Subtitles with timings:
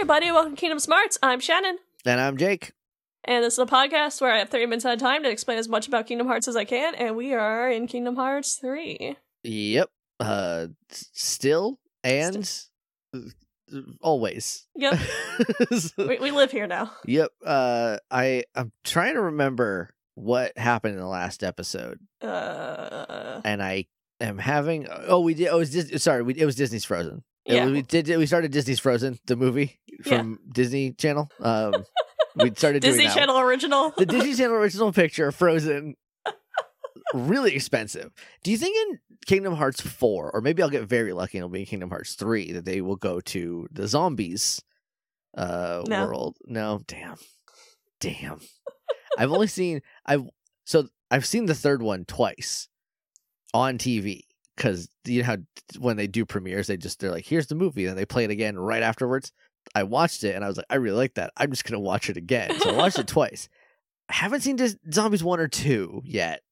[0.00, 1.18] Everybody, welcome to Kingdom Smarts.
[1.22, 1.76] I'm Shannon,
[2.06, 2.72] And I'm Jake.
[3.24, 5.58] and this is a podcast where I have 30 minutes at a time to explain
[5.58, 9.16] as much about Kingdom Hearts as I can, and we are in Kingdom Hearts 3.
[9.44, 9.90] Yep.
[10.18, 12.50] Uh still and
[13.14, 13.18] uh,
[14.00, 14.66] always.
[14.74, 14.98] Yep,
[15.98, 16.92] we, we live here now.
[17.04, 17.30] yep.
[17.44, 23.84] Uh I I'm trying to remember what happened in the last episode Uh, and I
[24.18, 27.22] am having oh we did oh it was Dis- sorry, we, it was Disney's Frozen.
[27.46, 27.66] Yeah.
[27.66, 30.18] we did we started Disney's Frozen, the movie Yeah.
[30.18, 31.30] from Disney Channel.
[31.40, 31.84] Um
[32.36, 33.08] we started doing Disney.
[33.14, 33.92] Channel original.
[33.96, 35.96] the Disney Channel original picture, Frozen,
[37.14, 38.12] really expensive.
[38.44, 41.52] Do you think in Kingdom Hearts 4, or maybe I'll get very lucky and it'll
[41.52, 44.62] be in Kingdom Hearts 3, that they will go to the zombies
[45.36, 46.06] uh No.
[46.06, 46.36] world?
[46.46, 47.16] No, damn.
[48.00, 48.40] Damn.
[49.18, 50.24] I've only seen I've
[50.64, 52.68] so I've seen the third one twice
[53.52, 54.22] on TV.
[54.60, 55.36] Cause you know how
[55.78, 58.30] when they do premieres, they just they're like, here's the movie, and they play it
[58.30, 59.32] again right afterwards.
[59.74, 61.32] I watched it and I was like, I really like that.
[61.36, 62.58] I'm just gonna watch it again.
[62.60, 63.48] So I watched it twice.
[64.08, 66.42] I haven't seen Dis- Zombies one or two yet.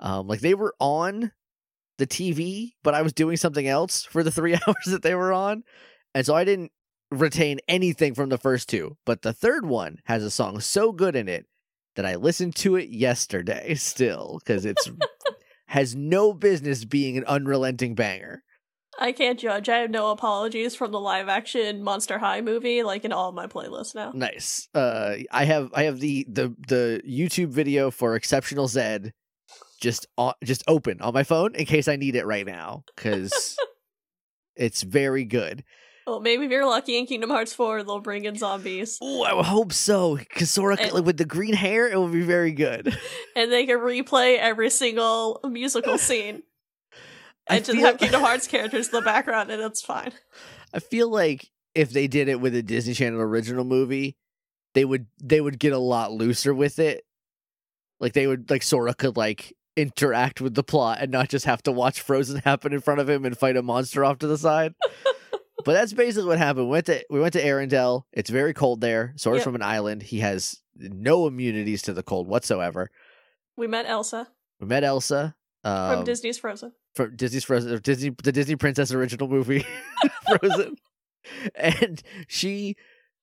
[0.00, 1.32] Um, like they were on
[1.98, 5.32] the TV, but I was doing something else for the three hours that they were
[5.32, 5.62] on,
[6.14, 6.72] and so I didn't
[7.10, 8.96] retain anything from the first two.
[9.04, 11.46] But the third one has a song so good in it
[11.96, 14.90] that I listened to it yesterday still because it's
[15.72, 18.42] has no business being an unrelenting banger.
[19.00, 19.70] I can't judge.
[19.70, 23.34] I have no apologies from the live action Monster High movie, like in all of
[23.34, 24.12] my playlists now.
[24.14, 24.68] Nice.
[24.74, 29.14] Uh, I have I have the the the YouTube video for Exceptional Zed
[29.80, 33.56] just on, just open on my phone in case I need it right now because
[34.56, 35.64] it's very good.
[36.06, 38.98] Well, maybe if you're lucky in Kingdom Hearts 4, they'll bring in zombies.
[39.00, 40.16] Oh, I hope so.
[40.16, 42.86] Because Sora And- like, with the green hair, it would be very good.
[43.36, 46.42] and they can replay every single musical scene
[47.48, 50.12] I and just have Kingdom Hearts characters in the background, and it's fine.
[50.74, 54.16] I feel like if they did it with a Disney Channel original movie,
[54.74, 57.04] they would they would get a lot looser with it.
[58.00, 61.62] Like they would like Sora could like interact with the plot and not just have
[61.62, 64.38] to watch Frozen happen in front of him and fight a monster off to the
[64.38, 64.74] side.
[65.64, 66.66] But that's basically what happened.
[66.66, 68.04] We went to we went to Arendelle.
[68.12, 69.12] It's very cold there.
[69.16, 69.44] Sora's Yep.
[69.44, 70.02] from an island.
[70.02, 72.90] He has no immunities to the cold whatsoever.
[73.56, 74.28] We met Elsa
[74.60, 75.34] We met Elsa
[75.64, 76.72] um, from Disney's Frozen.
[76.94, 79.64] from Disney's Frozen, Disney, the Disney Princess original movie,
[80.38, 80.76] Frozen,
[81.54, 82.76] and she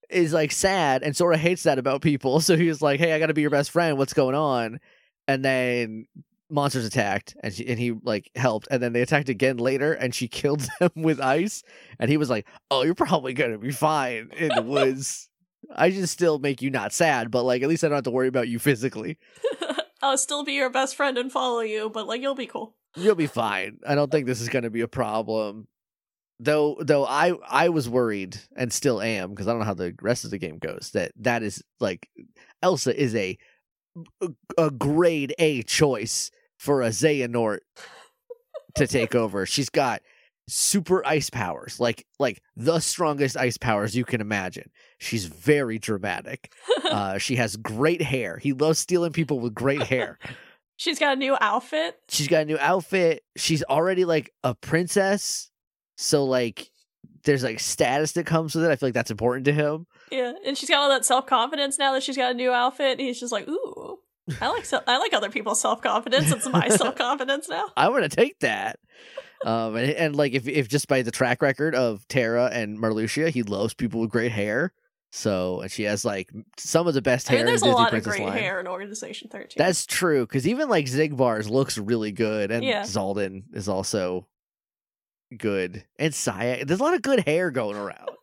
[0.10, 2.40] is like sad, and Sora hates that about people.
[2.40, 3.98] So he was like, "Hey, I got to be your best friend.
[3.98, 4.80] What's going on?"
[5.28, 6.06] And then
[6.50, 10.14] monsters attacked, and she and he like helped, and then they attacked again later, and
[10.14, 11.64] she killed them with ice.
[12.00, 15.30] And he was like, "Oh, you're probably gonna be fine in the woods."
[15.76, 18.12] I just still make you not sad, but like at least I don't have to
[18.12, 19.18] worry about you physically.
[20.02, 22.76] I'll still be your best friend and follow you, but like you'll be cool.
[22.96, 23.80] You'll be fine.
[23.88, 25.68] I don't think this is going to be a problem.
[26.40, 29.94] Though though I I was worried and still am because I don't know how the
[30.02, 32.10] rest of the game goes that that is like
[32.64, 33.38] Elsa is a
[34.58, 37.60] a grade A choice for a Xehanort
[38.76, 39.46] to take over.
[39.48, 40.02] She's got
[40.48, 44.70] super ice powers, like like the strongest ice powers you can imagine.
[45.00, 46.54] She's very dramatic.
[46.90, 48.40] Uh, she has great hair.
[48.40, 50.18] He loves stealing people with great hair.
[50.76, 52.00] She's got a new outfit.
[52.10, 53.22] she's got a new outfit.
[53.38, 55.52] She's already like a princess.
[55.98, 56.72] So like
[57.26, 58.72] there's like status that comes with it.
[58.72, 59.86] I feel like that's important to him.
[60.12, 63.00] Yeah, and she's got all that self confidence now that she's got a new outfit.
[63.00, 63.79] He's just like, ooh,
[64.42, 66.32] I like se- I like other people's self confidence.
[66.32, 67.68] It's my self confidence now.
[67.78, 68.80] I want to take that.
[69.46, 73.30] Um and, and like if if just by the track record of Terra and Marluxia,
[73.30, 74.74] he loves people with great hair.
[75.12, 77.72] So and she has like some of the best I hair mean, there's in a
[77.72, 78.38] Disney lot Princess of great line.
[78.38, 79.56] hair in Organization 13.
[79.58, 82.84] That's true because even like Xigbar's looks really good, and Yeah.
[82.84, 84.28] Xaldin is also
[85.38, 86.66] good, and Saya.
[86.66, 88.10] There's a lot of good hair going around.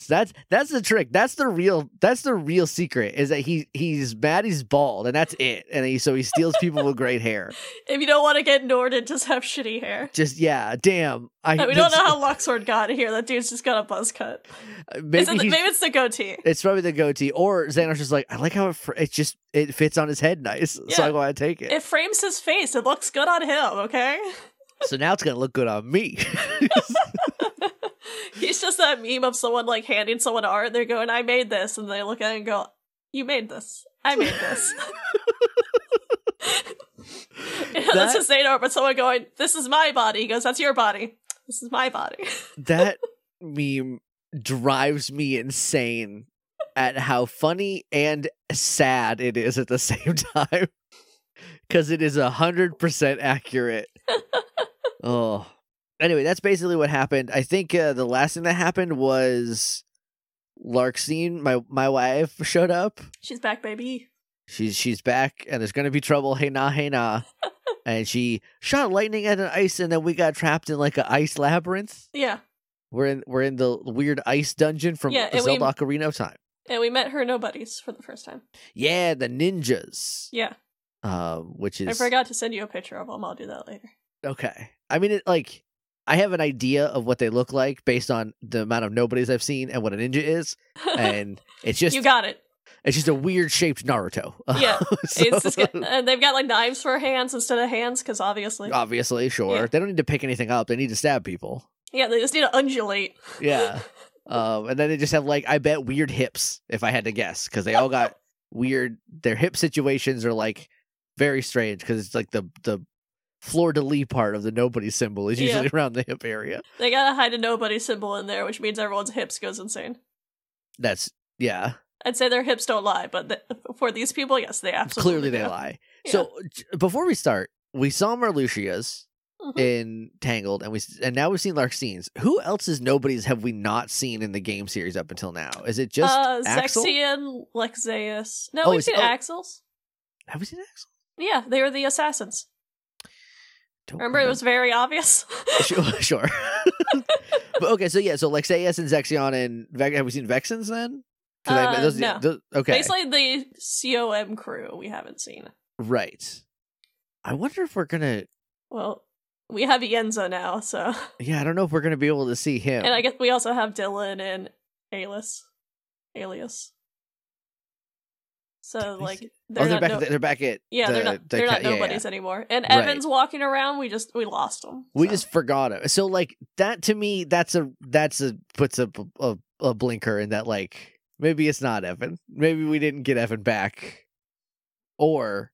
[0.00, 1.08] So that's that's the trick.
[1.10, 1.90] That's the real.
[2.00, 5.66] That's the real secret is that he he's mad he's bald, and that's it.
[5.72, 7.52] And he so he steals people with great hair.
[7.88, 10.10] if you don't want to get Norden, just have shitty hair.
[10.12, 11.30] Just yeah, damn.
[11.44, 13.10] I we don't know how Luxord got here.
[13.12, 14.46] That dude's just got a buzz cut.
[14.92, 16.36] Uh, maybe, it the- maybe it's the goatee.
[16.44, 19.36] it's probably the goatee, or Xehanort's just like I like how it, fr- it just
[19.52, 21.02] it fits on his head nice, so Yeah.
[21.06, 21.72] I want to take it.
[21.72, 22.74] It frames his face.
[22.74, 23.78] It looks good on him.
[23.86, 24.18] Okay.
[24.82, 26.18] so now it's gonna look good on me.
[28.38, 30.72] He's just that meme of someone like handing someone art.
[30.72, 32.66] They're going, "I made this," and they look at it and go,
[33.12, 33.84] "You made this.
[34.04, 34.74] I made this."
[37.74, 40.74] That's That- just Xehanort, but someone going, "This is my body." He goes, "That's your
[40.74, 41.18] body.
[41.46, 42.24] This is my body."
[42.58, 42.98] that
[43.40, 44.00] meme
[44.40, 46.26] drives me insane
[46.74, 50.68] at how funny and sad it is at the same time
[51.66, 53.88] because it is a hundred percent accurate
[55.02, 55.46] oh
[56.00, 59.82] anyway that's basically what happened i think uh, the last thing that happened was
[60.64, 63.00] Larxene, my my wife, showed up.
[63.20, 64.08] She's back, baby.
[64.48, 66.34] She's she's back, and there's gonna be trouble.
[66.34, 67.22] Hey nah, hey nah.
[67.86, 71.04] and she shot lightning at an ice, and then we got trapped in like an
[71.08, 72.08] ice labyrinth.
[72.14, 72.38] Yeah.
[72.90, 76.16] We're in we're in the weird ice dungeon from Yeah, and we- Zelda Ocarina of
[76.16, 76.36] Time.
[76.70, 78.40] And we met her nobodies for the first time.
[78.74, 80.28] Yeah, the ninjas.
[80.32, 80.54] Yeah.
[81.02, 83.24] Um, which is I forgot to send you a picture of them.
[83.24, 83.90] I'll do that later.
[84.24, 84.70] okay.
[84.88, 85.64] I mean, it like
[86.06, 89.28] I have an idea of what they look like based on the amount of nobodies
[89.30, 90.56] I've seen and what a ninja is,
[90.98, 92.40] and it's just you got it.
[92.84, 94.34] it's just a weird shaped Naruto.
[94.60, 98.20] Yeah, So- It's just and they've got like knives for hands instead of hands because
[98.20, 99.56] obviously, obviously, sure.
[99.56, 99.66] Yeah.
[99.66, 100.68] They don't need to pick anything up.
[100.68, 101.68] They need to stab people.
[101.92, 103.16] yeah, they just need to undulate.
[103.40, 103.80] Yeah.
[104.26, 107.12] um, and then they just have like I bet weird hips if I had to
[107.12, 108.16] guess because they all got
[108.52, 108.98] weird.
[109.22, 110.68] Their hip situations are like
[111.18, 112.78] very strange because it's like the the
[113.40, 115.46] fleur de lis part of the nobody symbol is Yeah.
[115.48, 116.60] usually around the hip area.
[116.78, 119.98] They gotta hide a nobody symbol in there, which means everyone's hips goes insane.
[120.78, 121.74] That's yeah.
[122.04, 123.40] I'd say their hips don't lie, but th-
[123.76, 125.78] for these people, yes, they absolutely Clearly they lie.
[126.04, 126.12] Yeah.
[126.12, 126.30] So
[126.78, 129.06] before we start, we saw Marluxia's
[129.42, 129.58] Mhm.
[129.58, 132.08] in Tangled, and we s- and now we've seen Larxene's.
[132.20, 135.50] Who else's nobodies have we not seen in the game series up until now?
[135.66, 136.84] Is it just uh, Axel?
[136.84, 138.48] Zexion, Lexaeus.
[138.54, 139.02] No, Oh, we've seen oh.
[139.02, 139.62] Axel's.
[140.28, 140.88] Have we seen Axel?
[141.18, 142.46] Yeah, they were the assassins.
[143.86, 145.24] Don't Remember, it was very obvious.
[145.60, 145.84] sure.
[146.00, 146.28] sure.
[147.60, 150.68] but okay, so yeah, so like Lexaeus and Zexion and Ve- have we seen Vexens
[150.68, 151.04] then?
[151.44, 152.18] 'Cause I- Uh, those- no.
[152.18, 155.48] those- okay, Basically, the COM crew we haven't seen.
[155.78, 156.42] right.
[157.24, 158.24] I wonder if we're gonna.
[158.70, 159.04] Well,
[159.50, 162.36] we have Ienzo now, so Yeah, I don't know if we're gonna be able to
[162.36, 162.84] see him.
[162.84, 164.50] and I guess we also have Dilan and
[164.92, 165.42] Aeleus,
[166.16, 166.70] Aeleus.
[168.68, 169.90] So like they're oh, they're not back.
[169.92, 170.60] no- they're back at.
[170.72, 171.74] yeah the- they're not the they're not yeah, yeah.
[171.76, 172.46] nobodies anymore.
[172.50, 172.80] And Right.
[172.80, 173.78] Even's walking around.
[173.78, 174.86] We just we lost him.
[174.92, 175.10] We so.
[175.12, 175.86] just forgot him.
[175.86, 178.90] So like that to me, that's a that's a puts a
[179.20, 182.18] a, a blinker in that like maybe it's not Even.
[182.28, 184.04] Maybe we didn't get Evan back,
[184.98, 185.52] or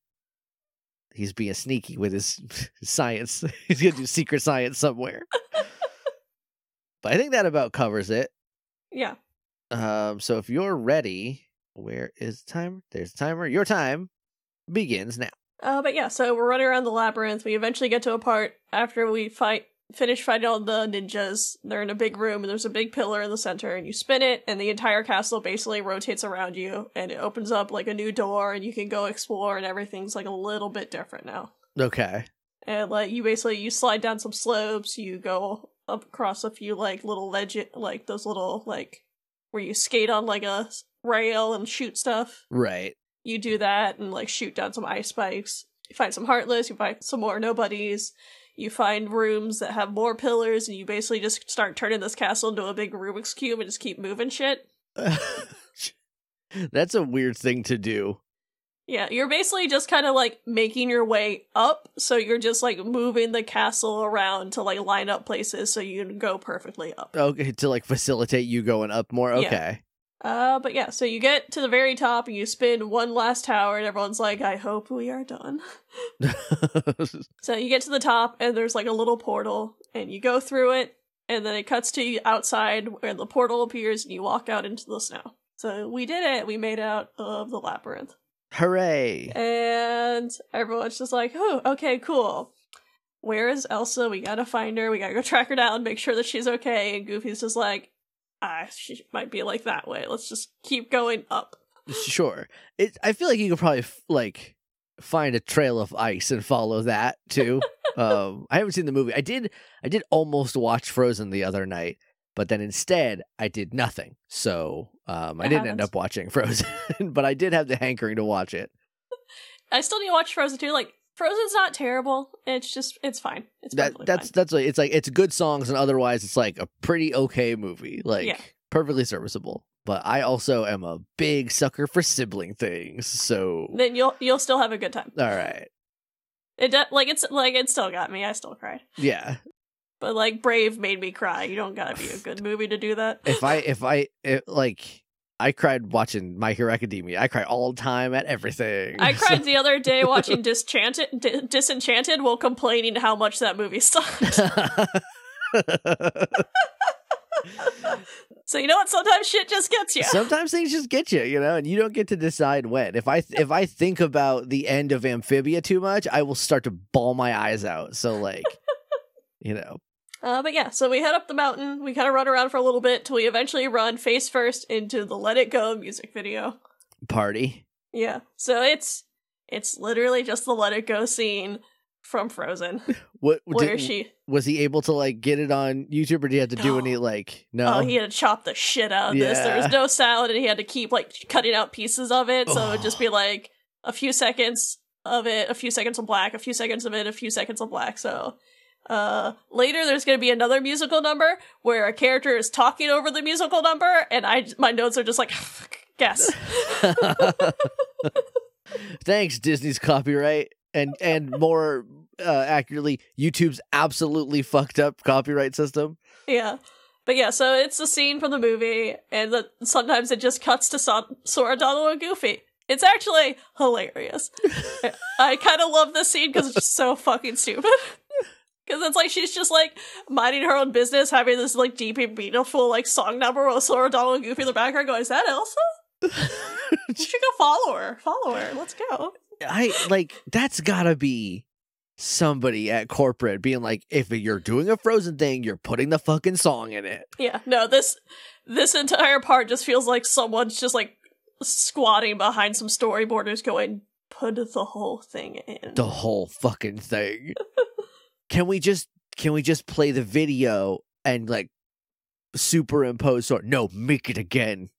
[1.14, 2.40] he's being sneaky with his,
[2.80, 3.44] his science.
[3.68, 5.20] he's gonna do secret science somewhere.
[7.02, 8.30] but I think that about covers it.
[8.90, 9.16] yeah.
[9.70, 12.80] Um, so if you're ready, where is the timer?
[12.90, 13.46] There's the timer.
[13.46, 14.10] Your time
[14.70, 15.30] begins now.
[15.62, 17.44] Uh, but yeah, so we're running around the labyrinth.
[17.44, 21.56] We eventually get to a part after we fight, finish fighting all the ninjas.
[21.62, 23.92] They're in a big room, and there's a big pillar in the center, and you
[23.92, 27.86] spin it, and the entire castle basically rotates around you, and it opens up like
[27.86, 31.26] a new door, and you can go explore, and everything's like a little bit different
[31.26, 31.52] now.
[31.78, 32.24] Okay.
[32.66, 36.74] And like you basically you slide down some slopes, you go up across a few
[36.74, 39.04] like little ledge, like those little like
[39.52, 40.68] where you skate on like a
[41.04, 42.94] rail and shoot stuff Right.
[43.24, 45.64] you do that and like shoot down some ice spikes.
[45.88, 48.12] You find some heartless, you find some more nobodies.
[48.56, 52.50] You find rooms that have more pillars, and you basically just start turning this castle
[52.50, 54.68] into a big Rubik's cube and just keep moving shit.
[56.70, 58.18] That's a weird thing to do.
[58.86, 62.78] Yeah, you're basically just kind of like making your way up, so you're just like
[62.78, 67.14] moving the castle around to like line up places so you can go perfectly up.
[67.16, 69.30] Okay, to like facilitate you going up more.
[69.30, 69.46] Yeah.
[69.46, 69.82] Okay.
[70.24, 73.44] Uh, but yeah, so you get to the very top and you spin one last
[73.44, 75.60] tower, and everyone's like, I hope we are done.
[77.42, 80.38] So you get to the top, and there's like a little portal, and you go
[80.38, 80.96] through it,
[81.28, 84.64] and then it cuts to you outside where the portal appears, and you walk out
[84.64, 85.34] into the snow.
[85.56, 86.46] So we did it.
[86.46, 88.14] We made out of the labyrinth.
[88.52, 89.32] Hooray.
[89.34, 92.52] And everyone's just like, oh, okay, cool.
[93.20, 94.08] Where is Elsa?
[94.08, 94.90] We gotta find her.
[94.90, 96.96] We gotta go track her down, make sure that she's okay.
[96.96, 97.90] And Goofy's just like,
[98.42, 100.04] ah, she might be like that way.
[100.08, 101.56] Let's just keep going up.
[102.04, 102.48] Sure.
[102.78, 104.54] It I feel like you could probably f- like
[105.00, 107.60] find a trail of ice and follow that too.
[107.96, 109.14] um I haven't seen the movie.
[109.14, 109.50] I did
[109.82, 111.98] I did almost watch Frozen the other night,
[112.36, 114.16] but then instead I did nothing.
[114.28, 116.66] So, um I didn't end up watching Frozen,
[117.00, 118.70] but I did have the hankering to watch it.
[119.70, 120.72] I still need to watch Frozen too.
[120.72, 122.30] Like, Frozen's not terrible.
[122.46, 123.44] It's just, it's fine.
[123.62, 124.32] It's That that's fine.
[124.34, 128.02] that's like it's like it's good songs and otherwise it's like a pretty okay movie.
[128.04, 128.38] Like Yeah.
[128.70, 129.64] perfectly serviceable.
[129.84, 133.06] But I also am a big sucker for sibling things.
[133.06, 135.10] So Then you'll you'll still have a good time.
[135.18, 135.68] all right.
[136.58, 138.24] It de- like it's like it still got me.
[138.24, 138.80] I still cried.
[138.96, 139.36] Yeah.
[140.02, 141.44] But like Brave made me cry.
[141.44, 143.20] You don't gotta be a good movie to do that.
[143.24, 145.04] if I if I it, like
[145.38, 147.20] I cried watching My Hero Academia.
[147.20, 148.96] I cry all the time at everything.
[148.98, 153.78] I cried the other day watching Disenchanted, D- Disenchanted while complaining how much that movie
[153.78, 154.34] sucked.
[158.44, 158.88] so you know what?
[158.88, 160.02] Sometimes shit just gets you.
[160.02, 162.96] Sometimes things just get you, you know, and you don't get to decide when.
[162.96, 166.64] If I if I think about the end of Amphibia too much, I will start
[166.64, 167.94] to bawl my eyes out.
[167.94, 168.42] So like,
[169.40, 169.78] you know,
[170.22, 171.82] Uh, but yeah, so we head up the mountain.
[171.82, 174.64] We kind of run around for a little bit till we eventually run face first
[174.70, 176.58] into the "Let It Go" music video.
[177.08, 177.66] Party.
[177.92, 179.04] Yeah, so it's
[179.48, 181.58] it's literally just the "Let It Go" scene
[182.02, 182.82] from Frozen.
[183.22, 184.10] What where did- she?
[184.26, 186.76] was he able to like get it on YouTube, or did he have to do
[186.76, 187.74] any like no?
[187.74, 189.38] Oh, he had to chop the shit out of this.
[189.38, 192.48] There was no sound, and he had to keep like cutting out pieces of it.
[192.48, 193.50] So it would just be like
[193.84, 197.06] a few seconds of it, a few seconds of black, a few seconds of it,
[197.06, 197.96] a few seconds of black.
[197.96, 198.34] So
[198.90, 203.10] uh later there's going to be another musical number where a character is talking over
[203.10, 205.30] the musical number and i my notes are just like
[205.98, 206.30] guess.
[209.04, 211.84] Thanks, Disney's copyright, and and more
[212.18, 215.96] uh, accurately, YouTube's absolutely fucked up copyright system.
[216.26, 216.56] yeah.
[217.04, 220.68] But yeah so it's a scene from the movie and the, sometimes it just cuts
[220.68, 222.42] to so- sora donald and goofy.
[222.68, 224.30] It's actually hilarious.
[224.84, 227.72] I- i kind of love this scene because it's just so fucking stupid
[228.66, 229.76] Because it's like she's just like
[230.08, 233.90] minding her own business, having this like deep and beautiful like song number with Sora,
[233.90, 235.56] Donald, and Goofy in the background going, Is that Elsa?
[236.88, 237.98] You should go follow her.
[238.00, 238.52] Follow her.
[238.54, 239.12] Let's go.
[239.46, 241.44] I like that's gotta be
[241.96, 246.36] somebody at corporate being like, if you're doing a Frozen thing, you're putting the fucking
[246.36, 247.04] song in it.
[247.18, 247.96] Yeah, no, this
[248.46, 250.96] this entire part just feels like someone's just like
[251.42, 255.74] squatting behind some storyboarders going, put the whole thing in.
[255.74, 257.34] The whole fucking thing.
[258.32, 261.50] can we just can we just play the video and like
[262.34, 264.70] superimpose or no, make it again.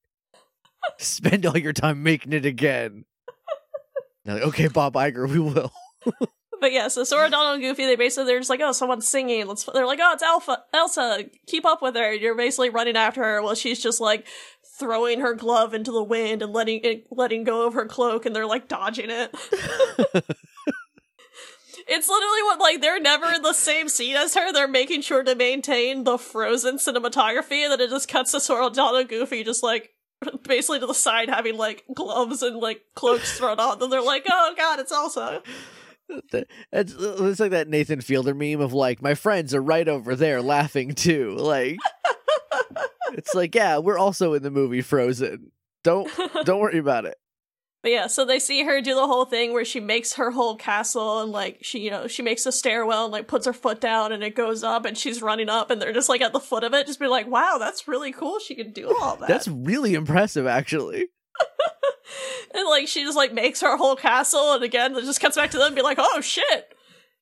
[0.98, 3.05] Spend all your time making it again.
[4.25, 5.72] Like, okay, Bob Iger, we will.
[6.60, 9.48] But yeah, so Sora, Donald, and Goofy, they basically they're just like, oh, someone's singing.
[9.48, 9.65] Let's.
[9.65, 11.25] They're like, oh, it's Alpha, Elsa.
[11.45, 12.13] Keep up with her.
[12.13, 14.25] You're basically running after her while she's just like
[14.79, 18.33] throwing her glove into the wind and letting it, letting go of her cloak, and
[18.33, 19.36] they're like dodging it.
[21.93, 24.51] it's literally what like they're never in the same scene as her.
[24.51, 28.69] They're making sure to maintain the Frozen cinematography, and then it just cuts to Sora,
[28.69, 29.91] Donald, and Goofy just like.
[30.43, 34.23] Basically to the side, having like gloves and like cloaks thrown on Then They're like,
[34.29, 35.43] "Oh God, it's Elsa."
[36.71, 40.15] It's, uh, it's like that Nathan Fielder meme of like, my friends are right over
[40.15, 41.35] there laughing too.
[41.38, 41.77] Like,
[43.13, 45.51] it's like, yeah, we're also in the movie Frozen.
[45.83, 46.09] Don't
[46.45, 47.17] don't worry about it.
[47.83, 50.55] But yeah, so they see her do the whole thing where she makes her whole
[50.55, 53.81] castle and like she, you know, she makes a stairwell and like puts her foot
[53.81, 56.39] down and it goes up and she's running up and they're just like at the
[56.39, 58.39] foot of it, just be like, wow, that's really cool.
[58.39, 59.27] She can do all that.
[59.27, 61.07] That's really impressive, actually.
[62.55, 65.51] and like she just like makes her whole castle and again it just cuts back
[65.51, 66.73] to them and be like, oh shit.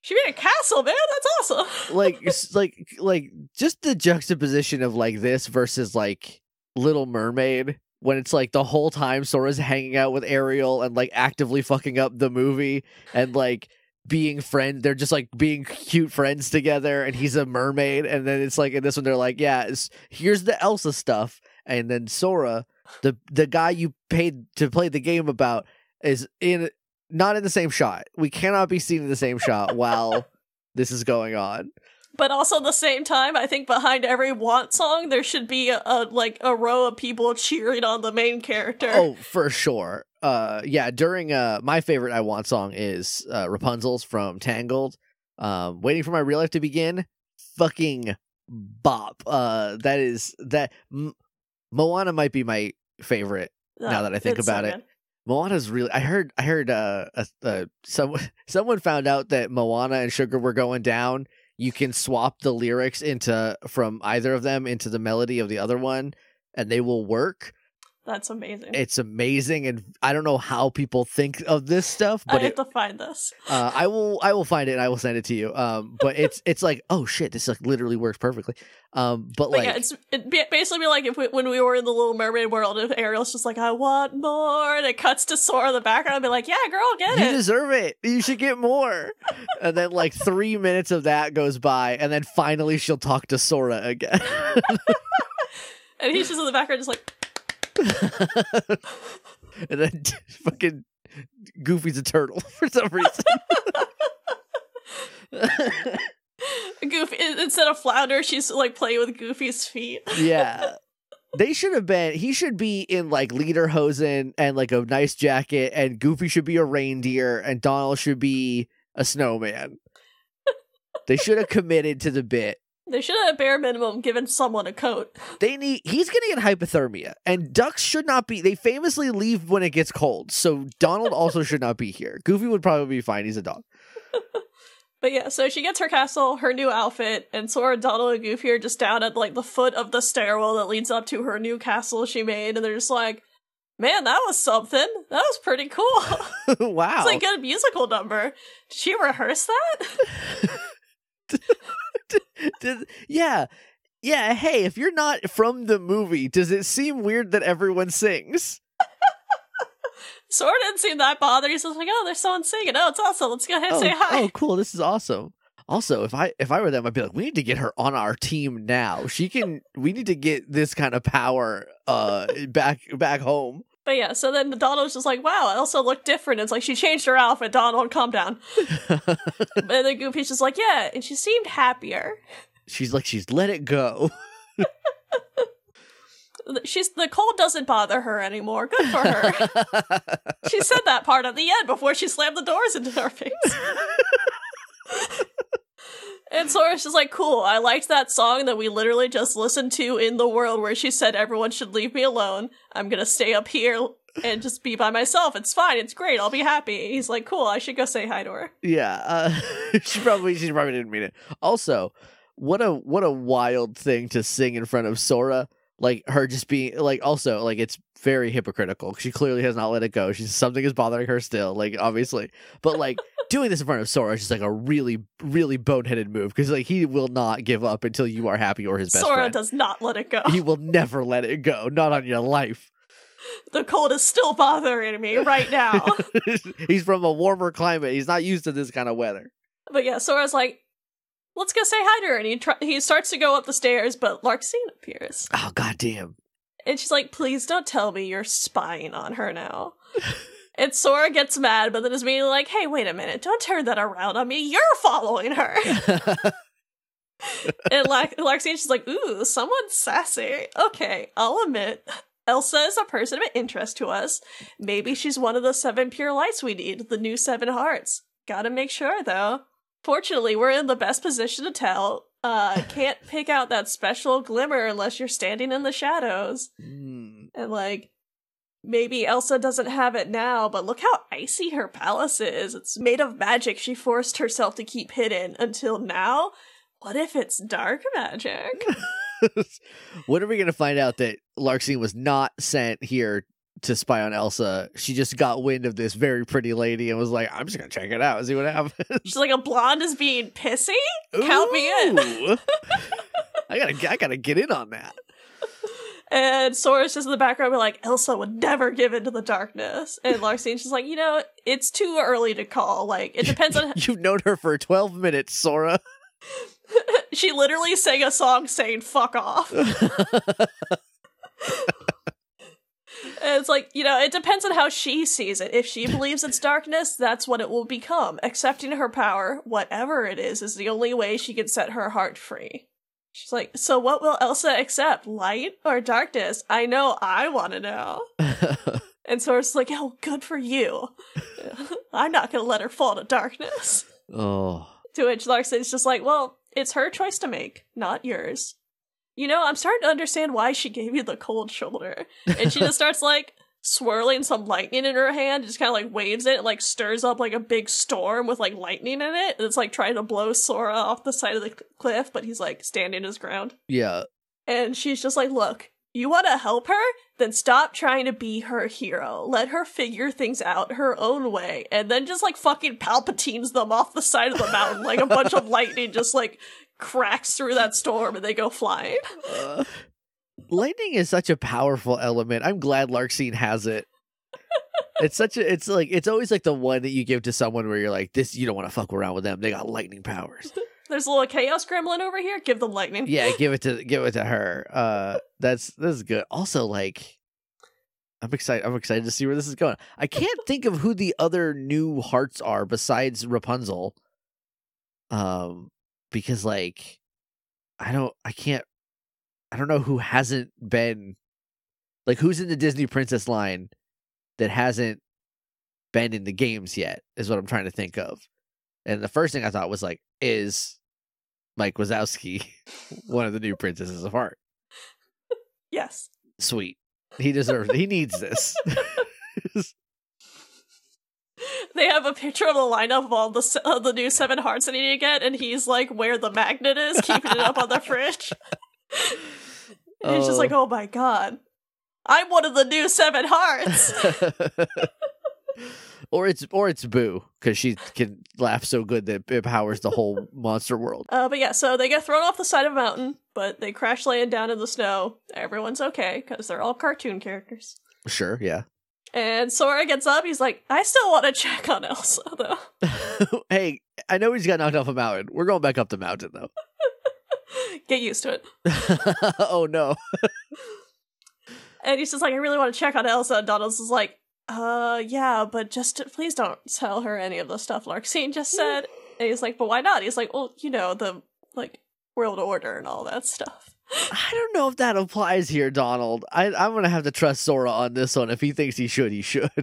[0.02, 0.96] She made a castle, man.
[1.10, 1.96] That's awesome.
[1.96, 2.20] Like,
[2.54, 6.42] like, like just the juxtaposition of like this versus like
[6.76, 7.80] Little Mermaid.
[8.02, 12.00] When it's like the whole time Sora's hanging out with Ariel and like actively fucking
[12.00, 13.70] up the movie and like
[14.08, 18.06] being friends, they're just like being cute friends together, and he's a mermaid.
[18.06, 21.42] And then it's like in this one, they're like, yeah, it's, here's the Elsa stuff,
[21.66, 22.66] and then Sora,
[23.04, 25.66] the the guy you paid to play the game about,
[26.04, 26.70] is in
[27.10, 28.08] not in the same shot.
[28.18, 30.26] We cannot be seen in the same shot while
[30.76, 31.72] this is going on.
[32.18, 35.70] But also at the same time, I think behind every want song there should be
[35.70, 38.92] a, a like a row of people cheering on the main character.
[38.94, 40.06] Oh, for sure.
[40.22, 40.92] Uh, yeah.
[40.92, 44.98] During uh, my favorite I want song is uh, Rapunzel's from Tangled.
[45.40, 47.06] Um, waiting for my real life to begin.
[47.58, 48.16] Fucking
[48.48, 49.24] bop.
[49.26, 50.74] Uh, that is that.
[50.92, 51.16] M-
[51.72, 53.52] Moana might be my favorite.
[53.80, 54.76] now that I think it's so about it.
[54.76, 54.84] good.
[55.26, 55.92] Moana's really.
[55.92, 56.34] I heard.
[56.38, 56.70] I heard.
[56.70, 61.28] Uh, uh, uh someone someone found out that Moana and Sugar were going down.
[61.62, 65.60] You can swap the lyrics into from either of them into the melody of the
[65.60, 66.16] other one,
[66.56, 67.54] and they will work.
[68.04, 68.72] That's amazing.
[68.74, 72.52] It's amazing, and I don't know how people think of this stuff, I but have
[72.52, 73.32] it, to find this.
[73.48, 74.20] uh, I will.
[74.24, 75.54] I will find it and I will send it to you.
[75.54, 78.56] Um, but it's it's like oh shit, this like literally works perfectly.
[78.94, 81.62] Um, but But like yeah, it's it ba- basically be like if we, when we
[81.62, 84.98] were in the Little Mermaid world, if Ariel's just like, "I want more," and it
[84.98, 87.32] cuts to Sora in the background, I'd be like, "Yeah, girl, get you it." You
[87.38, 87.98] deserve it.
[88.02, 89.12] You should get more.
[89.62, 93.38] and then like three minutes of that goes by, and then finally she'll talk to
[93.38, 94.20] Sora again.
[96.00, 97.14] and he's just in the background, just like,
[99.70, 100.04] and then
[100.44, 100.86] fucking
[101.64, 103.24] Goofy's a turtle for some reason.
[106.82, 110.02] Goofy instead of Flounder, she's like playing with Goofy's feet.
[110.18, 110.76] yeah.
[111.38, 112.14] They should have been.
[112.14, 116.58] He should be in like lederhosen and like a nice jacket, and Goofy should be
[116.58, 119.78] a reindeer, and Donald should be a snowman.
[121.08, 122.60] they should have committed to the bit.
[122.90, 125.18] They should have, at bare minimum, given someone a coat.
[125.40, 125.82] They need.
[125.86, 128.42] He's gonna get hypothermia, and ducks should not be.
[128.42, 132.20] They famously leave when it gets cold, so Donald also should not be here.
[132.26, 133.26] Goofy would probably be fine.
[133.26, 133.64] He's a dog.
[135.02, 138.52] But yeah, so she gets her castle, her new outfit, and Sora, Donald, and Goofy
[138.52, 141.40] are just down at like the foot of the stairwell that leads up to her
[141.40, 143.24] new castle she made, and they're just like,
[143.80, 144.88] "Man, that was something.
[145.10, 145.88] That was pretty cool.
[146.74, 146.98] wow.
[146.98, 148.26] it's like a musical number.
[148.70, 151.40] Did she rehearse that?"
[152.60, 153.46] Did- yeah.
[154.04, 158.60] Yeah, hey, if you're not from the movie, does it seem weird that everyone sings?
[160.32, 161.52] Sora didn't seem that bothered.
[161.52, 162.74] He's just like, "Oh, there's someone singing.
[162.76, 163.32] Oh, it's awesome.
[163.32, 165.34] Let's go ahead and oh, say hi." oh, cool, this is awesome.
[165.68, 167.74] Also, if I if I were them, I'd be like, we need to get her
[167.78, 169.08] on our team now.
[169.08, 173.64] She can we need to get this kind of power uh back back home.
[173.92, 176.40] But yeah, so then the Donald's just like, wow, Elsa looked different.
[176.40, 177.52] It's like she changed her outfit.
[177.52, 178.40] Donald, calm down.
[178.88, 182.14] and then Goofy's just like, yeah, and she seemed happier.
[182.68, 184.10] she's like she's let it go.
[186.64, 188.68] She's the cold doesn't bother her anymore.
[188.68, 189.32] Good for her.
[190.50, 193.32] she said that part at the end before she slammed the doors into her face.
[196.32, 197.42] And Sora's just like, cool.
[197.42, 200.92] I liked that song that we literally just listened to in the world where she
[200.92, 202.50] said everyone should leave me alone.
[202.74, 203.88] I'm gonna stay up here
[204.24, 205.36] and just be by myself.
[205.36, 205.78] It's fine.
[205.78, 206.20] It's great.
[206.20, 206.90] I'll be happy.
[206.90, 207.46] He's like, cool.
[207.48, 208.52] I should go say hi to her.
[208.62, 209.40] yeah, uh,
[209.84, 211.14] she probably she probably didn't mean it.
[211.42, 211.94] Also,
[212.36, 215.48] what a what a wild thing to sing in front of Sora.
[215.82, 218.94] Like her just being like also like it's very hypocritical.
[218.96, 220.12] She clearly has not let it go.
[220.14, 222.30] She's something is bothering her still, like obviously.
[222.62, 222.98] But like
[223.30, 226.50] doing this in front of Sora is just like a really really boneheaded move because
[226.52, 229.34] like he will not give up until you are happy or his best Sora friend.
[229.34, 230.22] does not let it go.
[230.30, 231.68] He will never let it go.
[231.72, 232.72] Not on your life.
[233.52, 235.86] the cold is still bothering me right now.
[236.68, 237.94] He's from a warmer climate.
[237.94, 239.32] He's not used to this kind of weather.
[239.72, 240.60] but yeah, Sora's like,
[241.36, 242.18] let's go say hi to her.
[242.18, 245.28] And he, tr- he starts to go up the stairs, but Larxene appears.
[245.34, 246.16] Oh goddamn.
[246.66, 249.74] And she's like, please don't tell me you're spying on her now.
[250.58, 253.22] and Sora gets mad, but then is immediately like, hey, wait a minute.
[253.22, 254.40] Don't turn that around on me.
[254.40, 255.56] You're following her.
[257.72, 260.46] and La- Larxene's just like, ooh, someone's sassy.
[260.60, 261.88] Okay, I'll admit.
[262.28, 264.22] Elsa is a person of interest to us.
[264.60, 268.04] Maybe she's one of the seven pure lights we need, the new seven hearts.
[268.28, 269.42] Gotta make sure, though.
[269.84, 272.06] Fortunately, we're in the best position to tell.
[272.24, 276.50] Uh, can't pick out that special glimmer unless you're standing in the shadows.
[276.60, 277.26] Hmm.
[277.34, 277.92] And like,
[278.64, 282.54] maybe Elsa doesn't have it now, but look how icy her palace is.
[282.54, 286.32] It's made of magic she forced herself to keep hidden until now.
[286.80, 288.64] What if it's dark magic?
[290.08, 293.26] when are we going to find out that Larxene was not sent here
[293.62, 294.70] to spy on Elsa?
[294.76, 297.68] She just got wind of this very pretty lady and was like, I'm just to
[297.68, 298.74] check it out and see what happens.
[299.04, 300.72] She's like, a blonde is being pissy?
[301.14, 302.00] Count me in.
[303.50, 304.96] I gotta, I gotta get in on that.
[306.12, 309.98] And Sora's just in the background, like, Elsa would never give in to the darkness.
[310.04, 312.86] And Larxene's just like, you know, it's too early to call.
[312.86, 313.72] Like, it depends on.
[313.78, 315.80] You've known her for 12 minutes, Sora.
[317.14, 319.54] she literally sang a song saying "fuck off."
[323.22, 325.54] It's like, you know, it depends on how she sees it.
[325.54, 328.20] If she believes it's darkness, that's what it will become.
[328.24, 332.18] Accepting her power, whatever it is, is the only way she can set her heart
[332.18, 332.68] free.
[333.12, 335.06] She's like, so what will Elsa accept?
[335.06, 336.44] Light or darkness?
[336.50, 338.02] I know I want to know.
[339.06, 340.88] And Sora's like, oh, good for you.
[341.92, 343.86] I'm not going to let her fall to darkness.
[344.14, 344.68] oh.
[344.94, 348.56] To which Larxene's just like, well, it's her choice to make, not yours.
[349.22, 352.08] You know, I'm starting to understand why she gave you the cold shoulder.
[352.26, 355.94] And she just starts like swirling some lightning in her hand, just kind of like
[355.94, 359.36] waves it, like stirs up like a big storm with like lightning in it.
[359.38, 362.40] And it's like trying to blow Sora off the side of the cliff, but he's
[362.40, 363.54] like standing his ground.
[363.68, 364.06] Yeah.
[364.48, 366.84] And she's just like, look, you want to help her?
[367.18, 369.26] Then stop trying to be her hero.
[369.28, 371.66] Let her figure things out her own way.
[371.72, 374.84] And then just like fucking palpatines them off the side of the mountain.
[374.84, 376.40] like a bunch of lightning just like
[376.82, 378.98] cracks through that storm and they go flying.
[379.34, 379.64] Uh,
[380.50, 382.44] lightning is such a powerful element.
[382.44, 383.88] I'm glad Larxene has it.
[385.00, 387.68] it's such a it's like it's always like the one that you give to someone
[387.68, 389.40] where you're like this you don't want to fuck around with them.
[389.40, 390.52] They got lightning powers.
[390.90, 392.40] There's a little chaos gremlin over here.
[392.44, 393.06] Give them lightning.
[393.08, 394.68] yeah, give it to give it to her.
[394.74, 396.24] Uh that's this is good.
[396.30, 397.18] Also like
[398.22, 399.76] I'm excited I'm excited to see where this is going.
[399.98, 403.96] I can't think of who the other new hearts are besides Rapunzel.
[405.10, 405.70] Um
[406.12, 407.00] because like
[407.80, 408.64] I don't I can't
[409.52, 411.16] I don't know who hasn't been
[412.08, 413.70] like who's in the Disney princess line
[414.38, 415.00] that hasn't
[415.94, 418.20] been in the games yet is what I'm trying to think of.
[418.86, 420.80] And the first thing I thought was like is
[421.58, 422.46] Mike Wazowski
[423.08, 424.38] one of the new princesses of heart.
[425.72, 426.10] Yes.
[426.40, 426.78] Sweet.
[427.18, 428.56] He deserves he needs this.
[431.82, 434.68] they have a picture of the lineup of all the of the new seven hearts
[434.68, 437.58] that he need to get, and he's like where the magnet is, keeping it up
[437.58, 438.32] on the fridge.
[440.04, 441.40] And He's just like, oh my god,
[442.06, 443.94] I'm one of the new seven hearts.
[446.12, 449.90] or it's or it's Boo because she can laugh so good that it powers the
[449.90, 451.08] whole monster world.
[451.10, 453.72] Uh, but yeah, so they get thrown off the side of a mountain, but they
[453.72, 455.18] crash land down in the snow.
[455.34, 457.78] Everyone's okay because they're all cartoon characters.
[458.06, 458.64] Sure, yeah.
[459.14, 460.24] And Sora gets up.
[460.26, 463.42] He's like, I still want to check on Elsa, though.
[463.50, 465.30] hey, I know he's got knocked off a mountain.
[465.32, 466.50] We're going back up the mountain though.
[467.88, 468.46] Get used to it.
[469.40, 469.96] oh no.
[471.84, 473.36] And he's just like, I really want to check on Elsa.
[473.36, 477.58] And Donald's is like, uh, yeah, but just please don't tell her any of the
[477.58, 478.86] stuff Larxene just said.
[479.20, 480.04] and he's like, but why not?
[480.04, 481.22] He's like, well, you know, the,
[481.56, 481.80] like,
[482.16, 483.71] world order and all that stuff.
[483.94, 486.26] I don't know if that applies here, Donald.
[486.32, 488.30] I, I'm gonna have to trust Sora on this one.
[488.30, 489.50] If he thinks he should, he should.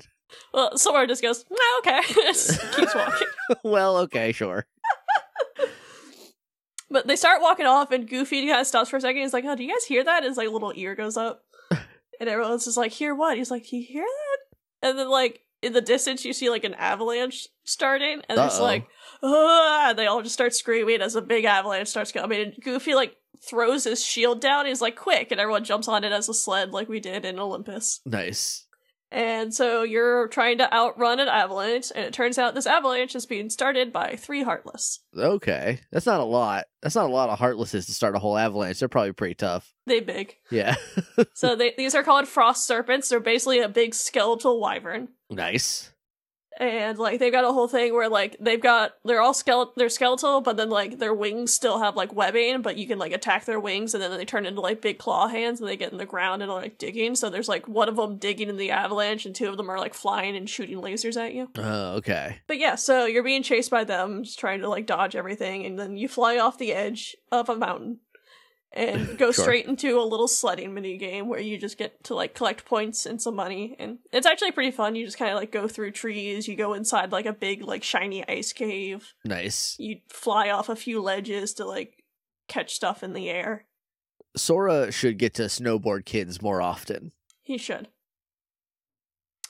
[0.53, 1.43] Well, Sora just goes,
[1.79, 2.03] okay.
[2.07, 3.29] Keeps walking.
[3.65, 4.67] well, okay, sure.
[6.91, 9.21] But they start walking off, and Goofy kind of stops for a second.
[9.21, 12.29] He's like, "Oh, do you guys hear that?" His like little ear goes up, and
[12.29, 15.73] everyone's just like, "Hear what?" He's like, "Do you hear that?" And then like in
[15.75, 18.63] the distance, you see like an avalanche starting, and it's Uh-oh.
[18.63, 18.87] like,
[19.23, 19.93] ah!
[19.97, 22.41] They all just start screaming as a big avalanche starts coming.
[22.41, 24.67] And Goofy like throws his shield down.
[24.67, 27.39] He's like, "Quick!" And everyone jumps on it as a sled, like we did in
[27.39, 28.01] Olympus.
[28.05, 28.67] Nice.
[29.11, 33.25] And so you're trying to outrun an avalanche, and it turns out this avalanche is
[33.25, 35.01] being started by three Heartless.
[35.17, 36.67] Okay, that's not a lot.
[36.83, 38.81] That's not a lot of heartlesses to start a whole avalanche.
[38.81, 39.73] They're probably pretty tough.
[39.87, 40.37] They big.
[40.51, 40.77] Yeah.
[41.33, 43.09] So they, these are called frost serpents.
[43.09, 45.91] They're basically a big skeletal wyvern, nice.
[46.59, 49.89] And like they've got a whole thing where like they've got they're all skeletal, they're
[49.89, 53.45] skeletal, but then like their wings still have like webbing, but you can like attack
[53.45, 55.99] their wings, and then they turn into like big claw hands, and they get in
[55.99, 57.15] the ground and are like digging.
[57.15, 59.79] So there's like one of them digging in the avalanche, and two of them are
[59.79, 61.49] like flying and shooting lasers at you.
[61.57, 62.41] Oh, okay.
[62.47, 65.79] But yeah, so you're being chased by them, just trying to like dodge everything, and
[65.79, 68.01] then you fly off the edge of a mountain
[68.73, 69.45] and go Sure.
[69.45, 73.07] straight into a little sledding mini game where you just get to like collect points
[73.07, 74.95] and some money, and it's actually pretty fun.
[74.95, 77.83] You just kind of like go through trees, you go inside like a big like
[77.83, 79.75] shiny ice cave, Nice.
[79.79, 82.05] you fly off a few ledges to like
[82.49, 83.67] catch stuff in the air.
[84.37, 87.13] Sora should get to snowboard kids more often.
[87.43, 87.89] He should.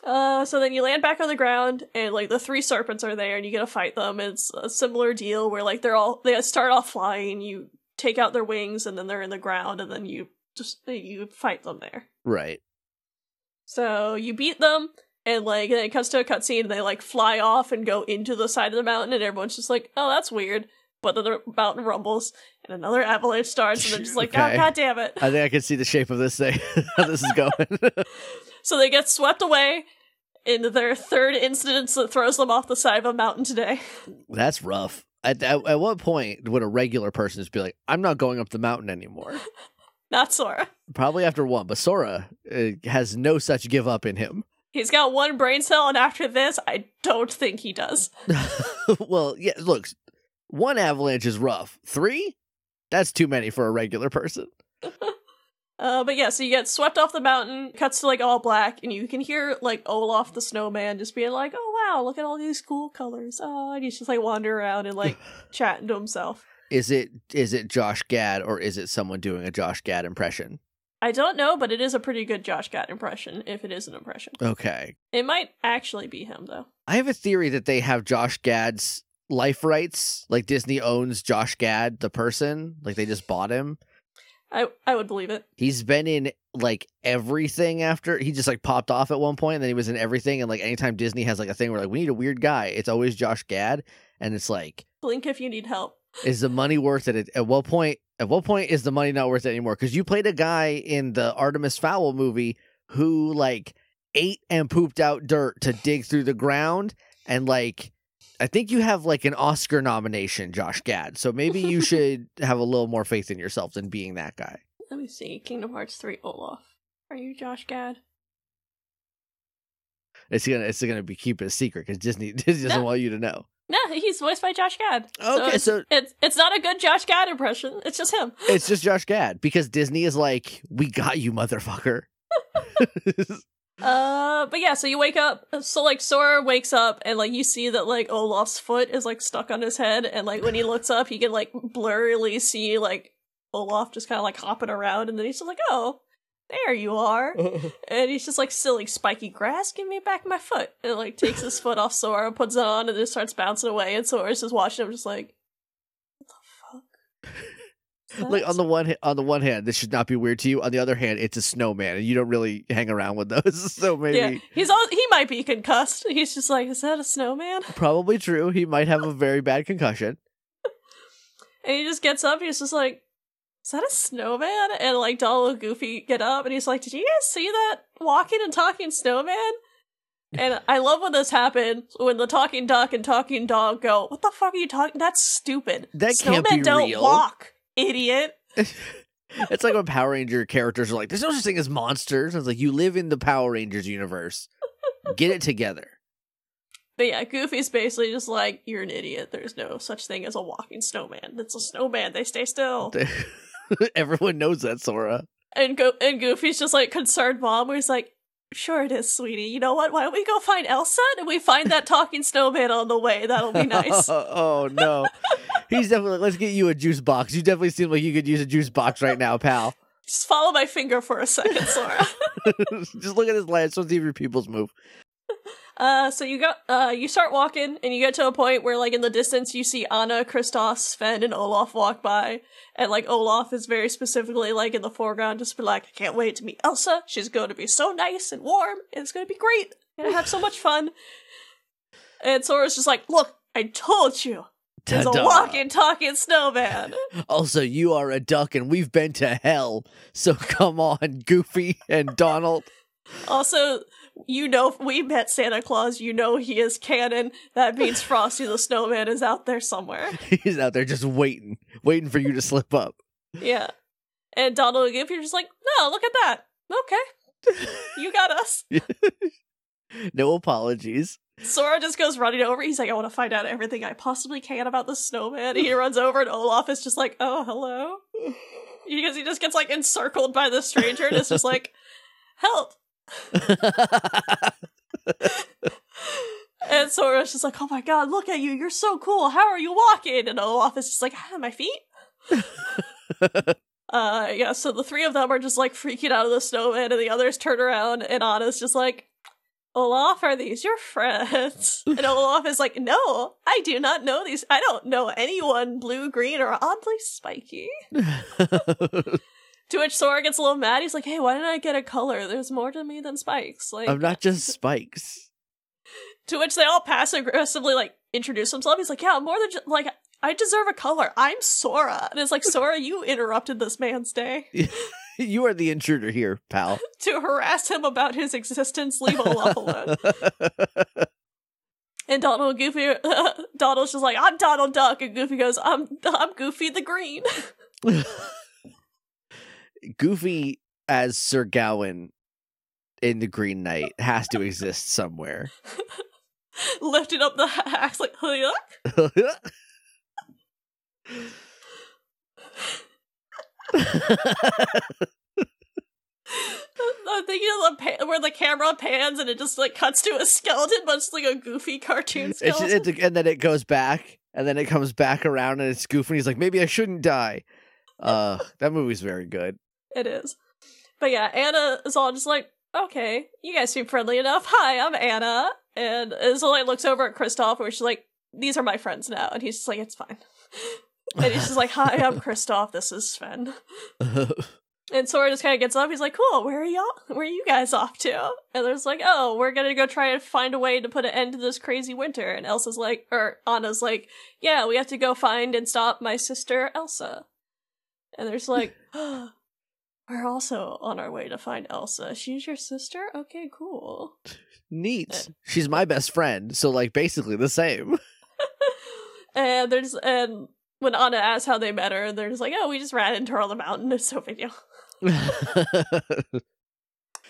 [0.04, 3.16] Uh, so then you land back on the ground, and like the three serpents are
[3.16, 4.20] there, and you get to fight them.
[4.20, 7.68] It's a similar deal where like they're all they start off flying, you
[7.98, 11.26] take out their wings, and then they're in the ground, and then you just you
[11.26, 12.04] fight them there.
[12.24, 12.60] Right.
[13.66, 14.88] So you beat them,
[15.26, 18.02] and like then it comes to a cutscene, and they like fly off and go
[18.04, 20.66] into the side of the mountain, and everyone's just like, "Oh, that's weird."
[21.00, 22.32] But then the mountain rumbles,
[22.66, 24.54] and another avalanche starts, and they're just like, oh, Okay.
[24.54, 26.58] "Oh, god damn it!" I think I can see the shape of this thing.
[26.96, 27.78] how this is going.
[28.64, 29.84] So they get swept away
[30.44, 33.80] in their third incident that throws them off the side of a mountain today.
[34.28, 35.06] That's rough.
[35.24, 38.38] At, at at what point would a regular person just be like, "I'm not going
[38.38, 39.34] up the mountain anymore"?
[40.10, 40.68] Not Sora.
[40.94, 44.42] Probably after one, but Sora uh, has no such give up in him.
[44.72, 48.10] He's got one brain cell, and after this, I don't think he does.
[48.98, 49.52] well, yeah.
[49.58, 49.88] Look,
[50.46, 51.78] one avalanche is rough.
[51.84, 52.36] Three,
[52.90, 54.46] that's too many for a regular person.
[55.80, 58.80] Uh, but yeah, so you get swept off the mountain, cuts to like all black,
[58.82, 62.24] and you can hear like Olaf the snowman just being like, "Oh wow, look at
[62.24, 65.18] all these cool colors." Oh, and he's just like wandering around and like
[65.52, 66.44] chatting to himself.
[66.70, 70.60] Is it is it Josh Gad or is it someone doing a Josh Gad impression?
[71.00, 73.86] I don't know, but it is a pretty good Josh Gad impression, if it is
[73.86, 74.32] an impression.
[74.42, 74.96] Okay.
[75.12, 76.66] It might actually be him though.
[76.86, 80.26] I have a theory that they have Josh Gad's life rights.
[80.28, 82.76] Like Disney owns Josh Gad, the person.
[82.82, 83.78] Like they just bought him.
[84.50, 85.44] I I would believe it.
[85.56, 89.62] He's been in like everything after he just like popped off at one point and
[89.62, 90.40] then he was in everything.
[90.40, 92.66] And like anytime Disney has like a thing where like we need a weird guy,
[92.66, 93.84] it's always Josh Gad.
[94.20, 95.96] And it's like, Blink if you need help.
[96.24, 97.28] is the money worth it?
[97.34, 99.74] At what point at what point is the money not worth it anymore?
[99.76, 102.56] Because you played a guy in the Artemis Fowl movie
[102.88, 103.74] who like
[104.14, 106.94] ate and pooped out dirt to dig through the ground
[107.26, 107.92] and like
[108.40, 111.18] I think you have like an Oscar nomination, Josh Gad.
[111.18, 114.60] So maybe you should have a little more faith in yourself than being that guy.
[114.90, 115.40] Let me see.
[115.40, 116.60] Kingdom Hearts 3 Olaf.
[117.10, 117.96] Are you Josh Gad?
[120.30, 122.84] It's gonna it's gonna be keep it a secret because Disney Disney doesn't No.
[122.84, 123.46] want you to know.
[123.70, 125.08] No, he's voiced by Josh Gad.
[125.22, 127.80] Okay, it's, so- it's it's not a good Josh Gad impression.
[127.84, 128.32] It's just him.
[128.48, 132.02] It's just Josh Gad because Disney is like, we got you, motherfucker.
[133.80, 135.46] Uh, but yeah, so you wake up.
[135.60, 139.20] So like Sora wakes up and like you see that like Olaf's foot is like
[139.20, 142.78] stuck on his head, and like when he looks up, he can like blurrily see
[142.78, 143.12] like
[143.54, 146.00] Olaf just kind of like hopping around, and then he's just like, oh.
[146.50, 147.34] there you are.
[147.88, 150.70] and he's just like, silly spiky grass, give me back my foot.
[150.82, 153.94] And like takes his foot off Sora, puts it on, and just starts bouncing away.
[153.94, 155.34] And Sora's just watching him, just like,
[158.18, 160.62] like on the one on the one hand, this should not be weird to you.
[160.62, 163.72] On the other hand, it's a snowman, and you don't really hang around with those.
[163.78, 166.04] So maybe yeah, he's all he might be concussed.
[166.08, 167.62] He's just like, is that a snowman?
[167.74, 168.50] probably true.
[168.50, 170.16] He might have a very bad concussion.
[171.64, 172.40] And he just gets up.
[172.40, 173.02] He's just like,
[173.64, 174.70] is that a snowman?
[174.80, 177.80] And like Donald and Goofy get up, and he's like, did you guys see that
[178.00, 179.34] walking and talking snowman?
[180.32, 184.20] And I love when this happens when the talking duck and talking dog go, "What
[184.20, 184.98] the fuck are you talking?
[184.98, 185.88] That's stupid.
[185.94, 188.32] That Snowmen can't be don't real." walk, idiot."
[189.50, 192.46] It's like when Power Ranger characters are like, "There's no such thing as monsters." It's
[192.46, 194.48] like you live in the Power Rangers universe.
[195.16, 195.86] Get it together.
[196.96, 199.28] But yeah, Goofy's basically just like, "You're an idiot.
[199.30, 201.36] There's no such thing as a walking snowman.
[201.38, 202.14] It's a snowman.
[202.14, 202.92] They stay still."
[203.94, 205.24] Everyone knows that, Sora.
[205.54, 208.12] And Go- and Goofy's just like concerned mom, where he's like,
[208.52, 209.42] "Sure it is, sweetie.
[209.42, 209.92] You know what?
[209.92, 213.26] Why don't we go find Elsa and we find that talking snowman on the way?
[213.26, 215.06] That'll be nice." oh no,
[215.68, 216.18] he's definitely.
[216.18, 217.34] Let's get you a juice box.
[217.34, 219.74] You definitely seem like you could use a juice box right now, pal.
[220.06, 222.06] just follow my finger for a second, Sora.
[223.00, 223.76] Just look at his legs.
[223.76, 224.72] Let's see if your pupils move.
[225.78, 228.76] Uh, so you go, uh, you start walking, and you get to a point where,
[228.76, 232.40] like, in the distance, you see Anna, Kristoff, Sven, and Olaf walk by,
[232.74, 236.16] and like Olaf is very specifically like in the foreground, just be like, "I can't
[236.16, 237.02] wait to meet Elsa.
[237.06, 239.74] She's going to be so nice and warm, and it's going to be great.
[239.98, 240.90] I'm Gonna have so much fun."
[242.24, 244.46] And Sora's just like, "Look, I told you."
[244.86, 246.94] There's a walking, talking snowman.
[247.28, 249.84] Also, you are a duck, and we've been to hell.
[250.14, 252.64] So come on, Goofy and Donald.
[253.26, 253.80] Also,
[254.26, 256.00] you know, we met Santa Claus.
[256.00, 257.30] You know he is canon.
[257.54, 260.10] That means Frosty the Snowman is out there somewhere.
[260.42, 262.96] He's out there just waiting, waiting for you to slip up.
[263.38, 263.68] Yeah.
[264.36, 266.40] And Donald and Goofy are just like, no, look at that.
[266.72, 267.66] Okay.
[267.96, 268.64] You got us.
[270.12, 271.18] No apologies.
[271.42, 272.62] Sora just goes running over.
[272.62, 275.56] He's like, I want to find out everything I possibly can about the snowman.
[275.56, 277.96] He runs over, and Olaf is just like, oh, hello.
[278.86, 281.72] Because he just gets like encircled by the stranger and it's just like,
[282.36, 282.74] help.
[286.68, 288.52] And so Sora's just like, oh my god, look at you.
[288.52, 289.30] You're so cool.
[289.30, 290.28] How are you walking?
[290.28, 291.80] And Olaf is just like, ah, my feet.
[293.90, 296.92] uh, yeah, so the three of them are just like freaking out of the snowman,
[296.92, 299.06] and the others turn around, and Anna's just like,
[299.74, 301.82] Olaf, are these your friends?
[301.86, 304.44] And Olaf is like, no, I do not know these.
[304.50, 307.68] I don't know anyone blue, green, or oddly spiky.
[309.70, 310.82] To which Sora gets a little mad.
[310.82, 312.26] He's like, hey, why didn't I get a color?
[312.26, 313.72] There's more to me than spikes.
[313.72, 315.30] Like, I'm not just spikes.
[316.28, 318.78] To which they all pass aggressively like introduce themselves.
[318.78, 319.86] He's like, yeah, I'm more than just like
[320.22, 321.12] I deserve a color.
[321.16, 322.08] I'm Sora.
[322.10, 324.46] And it's like, Sora, you interrupted this man's day
[325.18, 326.78] you are the intruder here, pal.
[327.00, 329.00] to harass him about his existence.
[329.00, 329.96] Leave Olaf alone.
[332.08, 332.94] And Donald and Goofy,
[333.56, 337.22] Donald's just like, I'm Donald Duck, and Goofy goes, I'm I'm Goofy the Green.
[339.98, 342.10] Goofy as Sir Gawain
[343.02, 345.50] in the Green Knight has to exist somewhere.
[346.80, 348.52] Lifting up the axe like, yuck.
[357.10, 360.18] I'm thinking of the pa- where the camera pans and it just like cuts to
[360.20, 362.88] a skeleton, but it's like a goofy cartoon It's, skeleton.
[362.88, 366.12] it's, and then it goes back, and then it comes back around, and it's Goofy.
[366.14, 367.44] And he's like, maybe I shouldn't die.
[367.98, 369.58] Uh, that movie's very good.
[369.94, 370.36] It is.
[371.00, 374.44] But yeah, Anna is all just like, okay, you guys seem friendly enough.
[374.48, 375.50] Hi, I'm Anna.
[375.76, 379.28] And Isolde looks over at Kristoff where she's like, these are my friends now.
[379.32, 380.18] And he's just like, it's fine.
[381.16, 382.70] And he's just like, hi, I'm Kristoff.
[382.70, 383.54] This is Sven.
[384.92, 385.90] And Sora just kind of gets up.
[385.90, 386.84] He's like, cool, where are y'all?
[387.08, 388.30] Where are you guys off to?
[388.54, 391.10] And there's like, oh, we're gonna go try and find a way to put an
[391.10, 392.30] end to this crazy winter.
[392.30, 394.08] And Elsa's like, or Anna's like,
[394.40, 397.26] yeah, we have to go find and stop my sister Elsa.
[398.16, 399.30] And there's like, oh,
[400.08, 402.14] we're also on our way to find Elsa.
[402.14, 403.06] She's your sister?
[403.14, 404.14] Okay, cool.
[404.70, 405.28] Neat.
[405.28, 405.32] Eh.
[405.44, 407.98] She's my best friend, so like basically the same.
[409.34, 410.48] And there's, and
[410.80, 413.32] when Anna asks how they met her, they're just like, oh, we just ran into
[413.32, 413.92] her on the mountain.
[413.92, 414.52] It's no big deal.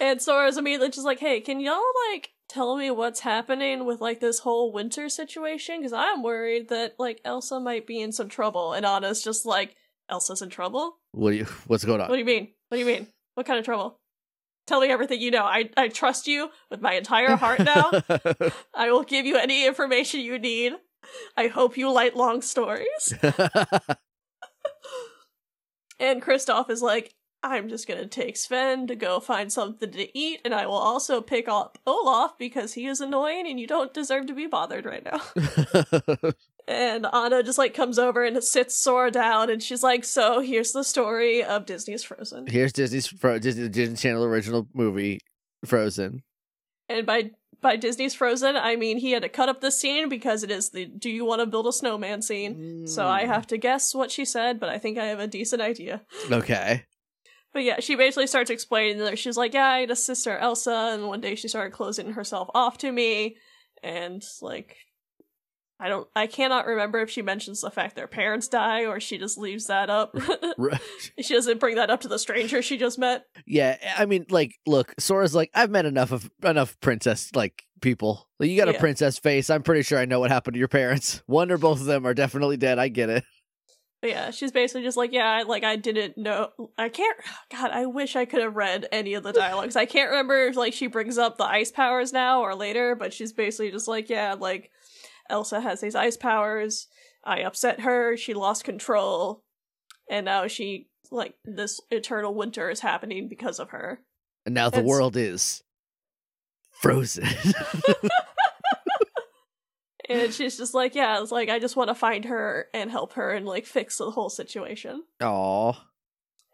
[0.00, 4.20] And Sora's immediately just like, hey, can y'all, like, tell me what's happening with, like,
[4.20, 5.78] this whole winter situation?
[5.78, 8.72] Because I'm worried that, like, Elsa might be in some trouble.
[8.72, 9.74] And Anna's just like,
[10.08, 10.98] Elsa's in trouble?
[11.12, 11.44] what do you?
[11.66, 12.08] What's going on?
[12.08, 12.52] What do you mean?
[12.68, 13.08] What do you mean?
[13.34, 13.98] What kind of trouble?
[14.66, 15.44] Tell me everything you know.
[15.44, 17.90] I, I trust you with my entire heart now.
[18.74, 20.74] I will give you any information you need.
[21.36, 23.14] I hope you like long stories.
[26.00, 30.40] And Kristoff is like, I'm just gonna take Sven to go find something to eat,
[30.44, 34.26] and I will also pick up Olaf because he is annoying and you don't deserve
[34.26, 35.20] to be bothered right now.
[36.68, 40.72] and Anna just like comes over and sits Sora down, and she's like, "So here's
[40.72, 45.20] the story of Disney's Frozen." Here's Disney's Fro- Disney, Disney Channel original movie,
[45.64, 46.22] Frozen.
[46.88, 50.42] And by by Disney's Frozen, I mean he had to cut up the scene because
[50.42, 52.86] it is the "Do you want to build a snowman?" scene.
[52.86, 53.26] So I Mm.
[53.28, 56.02] have to guess what she said, but I think I have a decent idea.
[56.30, 56.84] Okay.
[57.58, 60.92] But yeah, she basically starts explaining that she's like, yeah, I had a sister Elsa,
[60.92, 63.36] and one day she started closing herself off to me,
[63.82, 64.76] and like,
[65.80, 69.18] I don't, I cannot remember if she mentions the fact their parents die or she
[69.18, 70.14] just leaves that up.
[70.56, 70.70] R-
[71.20, 73.24] she doesn't bring that up to the stranger she just met.
[73.44, 78.28] Yeah, I mean, like, look, Sora's like, I've met enough of enough princess like people.
[78.38, 79.50] Like, you got a princess face.
[79.50, 81.24] I'm pretty sure I know what happened to your parents.
[81.26, 82.78] One or both of them are definitely dead.
[82.78, 83.24] I get it.
[84.02, 86.50] Yeah, she's basically just like, yeah, I- like I didn't know.
[86.78, 87.18] I can't.
[87.50, 89.74] God, I wish I could have read any of the dialogues.
[89.76, 93.12] I can't remember if like she brings up the ice powers now or later, but
[93.12, 94.70] she's basically just like, yeah, like
[95.28, 96.86] Elsa has these ice powers.
[97.24, 98.16] I upset her.
[98.16, 99.42] She lost control,
[100.08, 104.00] and now she like this eternal winter is happening because of her.
[104.46, 105.62] And now the It's- world is
[106.80, 107.26] frozen.
[110.08, 113.14] And she's just like, yeah, it's like I just want to find her and help
[113.14, 115.04] her and like fix the whole situation.
[115.20, 115.72] Aw.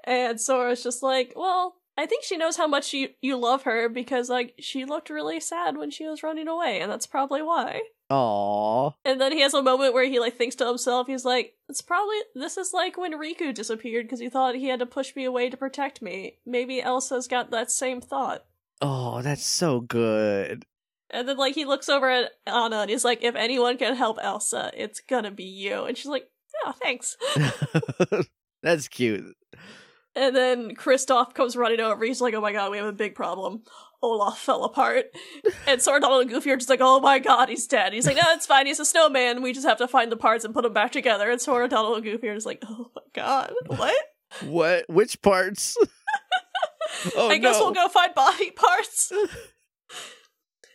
[0.05, 3.89] And Sora's just like, well, I think she knows how much you, you love her
[3.89, 7.83] because, like, she looked really sad when she was running away, and that's probably why.
[8.11, 8.91] Aw.
[9.05, 11.81] And then he has a moment where he, like, thinks to himself, he's like, it's
[11.81, 15.25] probably, this is like when Riku disappeared because he thought he had to push me
[15.25, 16.39] away to protect me.
[16.45, 18.45] Maybe Elsa's got that same thought.
[18.83, 20.67] Oh, that's so good.
[21.11, 24.19] And then, like, he looks over at Anna and he's like, if anyone can help
[24.21, 25.85] Elsa, it's gonna be you.
[25.85, 26.27] And she's like,
[26.65, 27.17] oh, thanks.
[28.63, 29.37] that's cute.
[30.17, 32.05] And then Kristoff comes running over.
[32.05, 33.63] He's like, "Oh my god, we have a big problem.
[34.03, 35.07] Olaf fell apart."
[35.67, 38.17] And Sora, Donald, and Goofy are just like, "Oh my god, he's dead." He's like,
[38.17, 38.67] "No, it's fine.
[38.67, 39.43] He's a snowman.
[39.43, 41.97] We just have to find the parts and put them back together." And Sora, Donald,
[41.97, 43.97] and Goofy are just like, "Oh my god, what?"
[44.43, 44.85] What?
[44.89, 45.77] Which parts?
[47.17, 47.67] oh, I guess no.
[47.67, 49.13] we'll go find body parts.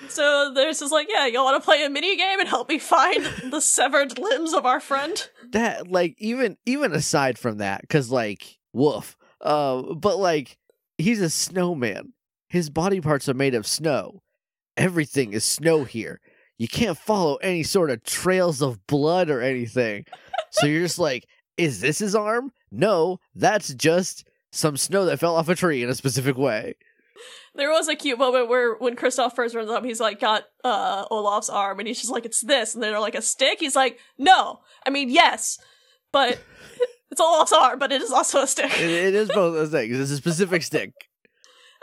[0.07, 2.79] So there's just like, "Yeah, you want to play a mini game and help me
[2.79, 8.11] find the severed limbs of our friend?" that like even even aside from that because
[8.11, 9.17] like woof.
[9.41, 10.57] Uh but like
[10.97, 12.13] he's a snowman.
[12.49, 14.21] His body parts are made of snow.
[14.77, 16.19] Everything is snow here.
[16.57, 20.05] You can't follow any sort of trails of blood or anything.
[20.51, 22.51] So you're just like is this his arm?
[22.71, 26.75] No that's just some snow that fell off a tree in a specific way
[27.55, 31.05] There was a cute moment where when Kristoff first runs up, he's like got uh
[31.09, 33.59] Olaf's arm and he's just like, it's this, and they're like a stick.
[33.59, 34.59] He's like, no.
[34.85, 35.59] I mean yes,
[36.11, 36.39] but
[37.11, 38.79] it's Olaf's arm, but it is also a stick.
[38.79, 40.93] it, it is both those things it's a specific stick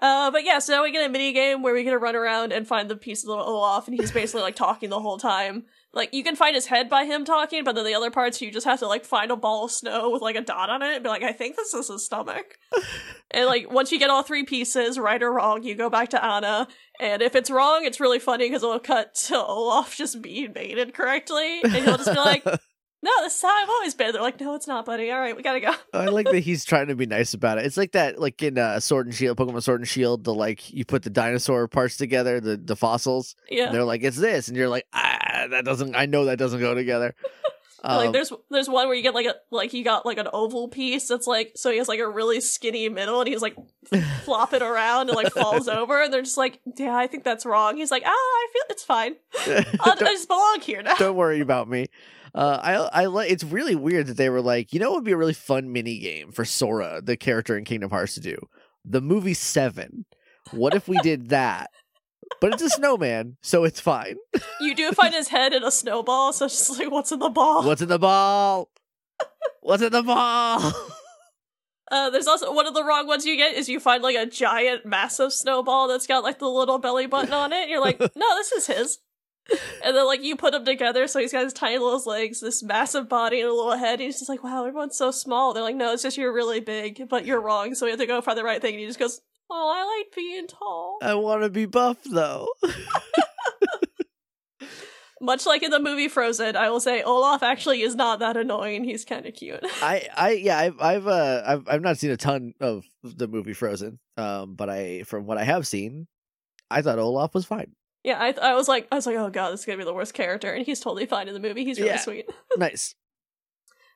[0.02, 2.14] Uh but yeah, so now we get a mini game where we get to run
[2.14, 5.64] around and find the piece of Olaf, and he's basically like talking the whole time.
[5.96, 8.50] Like you can find his head by him talking, but then the other parts you
[8.52, 10.94] just have to like find a ball of snow with like a dot on it
[10.94, 12.58] and be like, I think this is his stomach.
[13.30, 16.22] and like once you get all three pieces, right or wrong, you go back to
[16.22, 16.68] Anna.
[17.00, 20.92] And if it's wrong, it's really funny because it'll cut to Olaf just being baited
[20.92, 21.62] correctly.
[21.62, 22.44] And he'll just be like,
[23.02, 24.12] No, this is how I've always been.
[24.12, 25.10] They're like, No, it's not, buddy.
[25.10, 25.72] All right, we gotta go.
[25.94, 27.64] I like that he's trying to be nice about it.
[27.64, 30.72] It's like that, like in uh, Sword and Shield, Pokemon Sword and Shield, the like
[30.72, 33.36] you put the dinosaur parts together, the the fossils.
[33.48, 33.66] Yeah.
[33.66, 35.15] And they're like, it's this, and you're like, ah,
[35.50, 35.94] that doesn't.
[35.94, 37.14] I know that doesn't go together.
[37.84, 40.28] like Um, there's there's one where you get like a like he got like an
[40.32, 43.54] oval piece that's like so he has like a really skinny middle and he's like
[44.24, 47.76] flopping around and like falls over and they're just like yeah I think that's wrong
[47.76, 49.16] he's like ah I feel it's fine
[49.80, 51.86] I'll, I just belong here now don't worry about me.
[52.34, 53.30] Uh, I I like.
[53.30, 55.72] It's really weird that they were like, you know, what would be a really fun
[55.72, 58.36] mini game for Sora, the character in Kingdom Hearts, to do
[58.84, 60.04] the movie Seven.
[60.50, 61.70] What if we did that?
[62.40, 64.16] But it's a snowman, so it's fine.
[64.60, 67.28] you do find his head in a snowball so it's just like what's in the
[67.28, 68.70] ball What's in the ball?
[69.62, 70.72] What's in the ball?
[71.90, 74.26] uh there's also one of the wrong ones you get is you find like a
[74.26, 78.00] giant massive snowball that's got like the little belly button on it and you're like
[78.16, 78.98] no this is his
[79.84, 82.62] and then like you put them together so he's got his tiny little legs this
[82.62, 85.62] massive body and a little head and he's just like wow everyone's so small they're
[85.62, 88.20] like no it's just you're really big but you're wrong so we have to go
[88.20, 89.20] find the right thing and he just goes
[89.50, 92.48] oh i like being tall I want to be buff though.
[95.20, 98.84] much like in the movie frozen i will say olaf actually is not that annoying
[98.84, 102.16] he's kind of cute I, I, yeah, I've, I've, uh, I've, I've not seen a
[102.18, 103.98] ton of the movie Frozen.
[104.18, 106.06] Um, but I, from what I have seen,
[106.70, 107.72] I thought Olaf was fine.
[108.04, 109.94] yeah I, I was like i was like oh god this is gonna be the
[109.94, 111.96] worst character and he's totally fine in the movie he's really Yeah.
[112.00, 112.26] sweet
[112.58, 112.94] nice.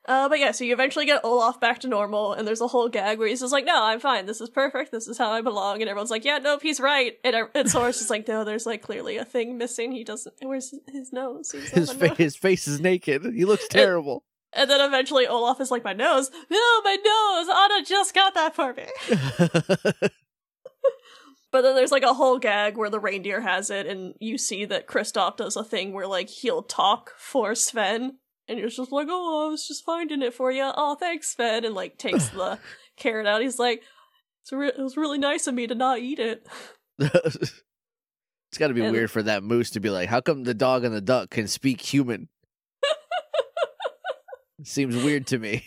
[0.07, 2.89] Uh, but yeah, so you eventually get Olaf back to normal, and there's a whole
[2.89, 4.25] gag where he's just like, "No, I'm fine.
[4.25, 4.91] This is perfect.
[4.91, 7.99] This is how I belong." And everyone's like, "Yeah, nope, he's right." And, and Sora's
[7.99, 9.91] just like, "No, there's like clearly a thing missing.
[9.91, 10.33] He doesn't.
[10.41, 11.51] Where's his nose?
[11.51, 13.23] His fa- his face is naked.
[13.35, 14.23] He looks terrible."
[14.53, 16.31] And, and then eventually Olaf is like, "My nose?
[16.49, 17.55] No, my nose.
[17.55, 20.09] Anna just got that for me."
[21.51, 24.63] But then there's like a whole gag where the reindeer has it, and you see
[24.65, 28.19] that Kristoff does a thing where like he'll talk for Sven,
[28.51, 30.69] and you're just like, "Oh, I was just finding it for you.
[30.75, 31.63] Oh, thanks, Fed.
[31.63, 32.59] and like takes the
[32.97, 33.41] carrot out.
[33.41, 33.81] He's like,
[34.51, 36.45] re- "It was really nice of me to not eat it."
[36.99, 40.53] it's got to be and, weird for that moose to be like, "How come the
[40.53, 42.27] dog and the duck can speak human?"
[44.63, 45.65] Seems weird to me.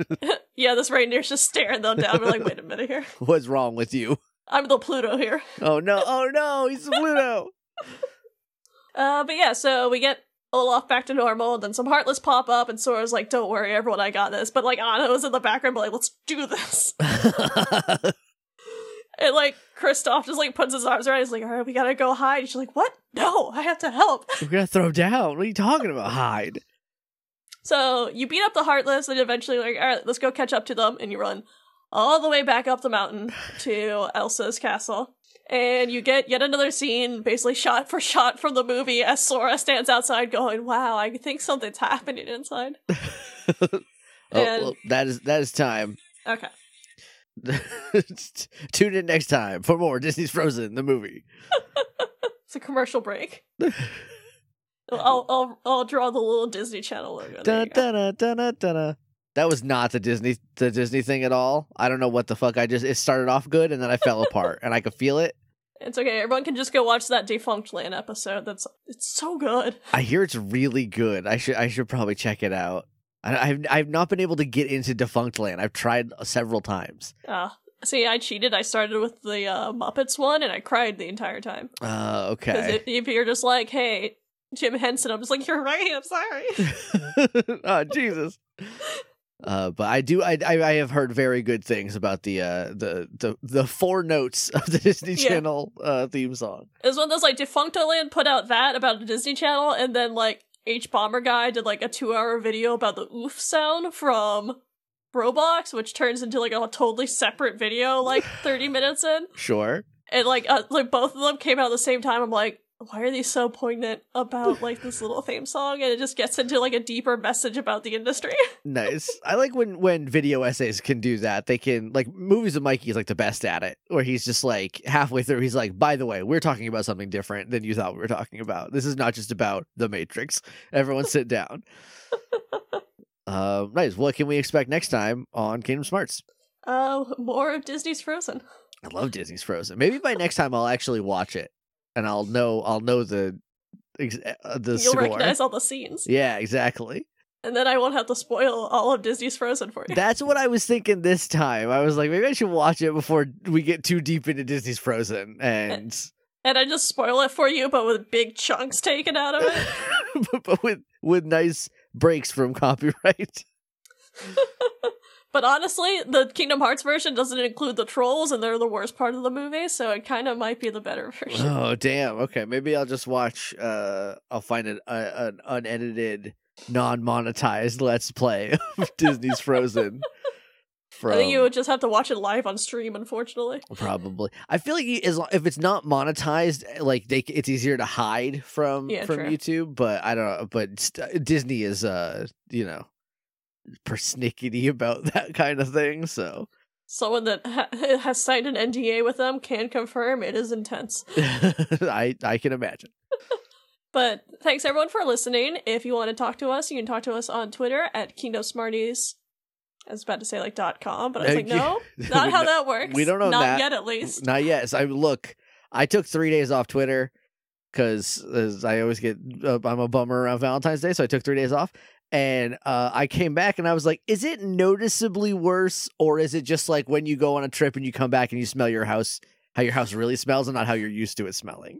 [0.54, 2.20] yeah, this reindeer's just staring them down.
[2.20, 3.06] We're like, "Wait a minute here.
[3.20, 5.42] What's wrong with you?" I'm the Pluto here.
[5.62, 6.02] Oh no!
[6.06, 6.68] Oh no!
[6.68, 7.48] He's the Pluto.
[8.94, 10.18] uh, but yeah, so we get
[10.52, 13.74] Olaf back to normal, and then some Heartless pop up, and Sora's like, "Don't worry,
[13.74, 16.46] everyone, I got this." But like Anna was in the background, but like, "Let's do
[16.46, 16.94] this."
[19.18, 21.18] and like Kristoff just like puts his arms around.
[21.18, 22.92] He's like, "All right, we gotta go hide." she's like, "What?
[23.12, 25.36] No, I have to help." We're gonna throw down.
[25.36, 26.12] What are you talking about?
[26.12, 26.60] Hide.
[27.62, 30.64] So you beat up the Heartless, and eventually, like, all right, let's go catch up
[30.66, 31.42] to them, and you run
[31.92, 35.14] all the way back up the mountain to Elsa's castle.
[35.50, 39.56] And you get yet another scene, basically shot for shot from the movie, as Sora
[39.56, 42.74] stands outside going, Wow, I think something's happening inside.
[42.90, 43.80] oh,
[44.32, 44.62] and...
[44.62, 45.96] well, that is that is time.
[46.26, 46.48] Okay.
[48.72, 51.24] Tune in next time for more Disney's Frozen, the movie.
[52.44, 53.44] it's a commercial break.
[54.92, 57.42] I'll, I'll I'll draw the little Disney Channel logo.
[57.42, 58.94] Da, da, da, da,
[59.38, 61.68] that was not the Disney the Disney thing at all.
[61.76, 63.96] I don't know what the fuck I just it started off good and then I
[63.96, 65.36] fell apart and I could feel it.
[65.80, 66.20] It's okay.
[66.20, 68.44] Everyone can just go watch that Defunct Defunctland episode.
[68.44, 69.76] That's it's so good.
[69.92, 71.26] I hear it's really good.
[71.26, 72.88] I should I should probably check it out.
[73.22, 75.60] I, have I've not been able to get into Defunct Defunctland.
[75.60, 77.14] I've tried several times.
[77.26, 77.50] Uh,
[77.84, 78.54] see, I cheated.
[78.54, 81.70] I started with the uh, Muppets one, and I cried the entire time.
[81.80, 82.82] Uh, okay.
[82.86, 84.18] If, you're just like, hey,
[84.54, 85.90] Jim Henson, I'm just like, you're right.
[85.92, 87.60] I'm sorry.
[87.64, 88.38] oh Jesus.
[89.44, 93.08] Uh, but I do I, I have heard very good things about the uh the
[93.16, 95.28] the the four notes of the Disney yeah.
[95.28, 96.66] Channel uh theme song.
[96.82, 99.94] It was one of those like Defunctland put out that about the Disney Channel, and
[99.94, 104.56] then like Hbomberguy did like a two hour video about the oof sound from
[105.14, 109.26] Roblox, which turns into like a totally separate video like thirty minutes in.
[109.36, 109.84] Sure.
[110.10, 112.22] And like uh, like both of them came out at the same time.
[112.22, 115.82] I'm like, why are they so poignant about like this little theme song?
[115.82, 118.32] And it just gets into like a deeper message about the industry.
[118.64, 119.08] Nice.
[119.24, 121.46] I like when when video essays can do that.
[121.46, 124.44] They can like movies of mikey is like the best at it where he's just
[124.44, 127.74] like halfway through he's like by the way we're talking about something different than you
[127.74, 128.72] thought we were talking about.
[128.72, 130.42] This is not just about the matrix.
[130.70, 131.62] Everyone sit down.
[133.26, 133.96] Uh nice.
[133.96, 136.22] What can we expect next time on kingdom smarts?
[136.66, 138.42] Uh more of disney's frozen.
[138.84, 139.78] I love disney's frozen.
[139.78, 141.50] Maybe by next time i'll actually watch it
[141.96, 143.38] and I'll know I'll know the
[144.00, 145.02] uh, the You'll score.
[145.02, 146.06] recognize all the scenes.
[146.08, 147.06] Yeah, exactly.
[147.44, 149.94] And then I won't have to spoil all of Disney's Frozen for you.
[149.94, 151.70] That's what I was thinking this time.
[151.70, 154.78] I was like, maybe I should watch it before we get too deep into Disney's
[154.78, 155.96] Frozen, and
[156.44, 160.26] and I just spoil it for you, but with big chunks taken out of it,
[160.32, 163.44] but, but with with nice breaks from copyright.
[165.32, 169.14] But honestly, the Kingdom Hearts version doesn't include the trolls, and they're the worst part
[169.14, 171.46] of the movie, so it kind of might be the better version.
[171.46, 172.16] Oh damn!
[172.20, 173.54] Okay, maybe I'll just watch.
[173.58, 176.34] Uh, I'll find an, uh, an unedited,
[176.68, 180.00] non-monetized Let's Play of Disney's Frozen.
[180.90, 181.12] From...
[181.12, 182.96] I think you would just have to watch it live on stream.
[182.96, 184.30] Unfortunately, probably.
[184.48, 188.42] I feel like as long, if it's not monetized, like they, it's easier to hide
[188.44, 189.26] from yeah, from true.
[189.26, 189.74] YouTube.
[189.74, 190.48] But I don't know.
[190.50, 190.90] But
[191.22, 192.86] Disney is, uh, you know,
[193.84, 196.06] persnickety about that kind of thing.
[196.06, 196.48] So
[196.86, 197.68] someone that ha-
[198.00, 201.04] has signed an NDA with them can confirm it is intense.
[201.16, 202.90] I I can imagine.
[203.92, 205.58] but thanks everyone for listening.
[205.66, 208.16] If you want to talk to us, you can talk to us on Twitter at
[208.16, 209.16] Kingdom Smarties.
[209.88, 212.44] I was about to say like dot com, but I was like, no, not how
[212.44, 212.94] that works.
[212.94, 213.58] We don't know not that.
[213.58, 214.24] yet, at least.
[214.24, 214.68] Not yet.
[214.68, 215.34] So I look.
[215.70, 217.10] I took three days off Twitter
[217.72, 221.22] because as I always get uh, I'm a bummer around Valentine's Day, so I took
[221.22, 221.72] three days off,
[222.10, 226.34] and uh, I came back and I was like, is it noticeably worse, or is
[226.34, 228.46] it just like when you go on a trip and you come back and you
[228.46, 229.20] smell your house,
[229.54, 231.78] how your house really smells, and not how you're used to it smelling?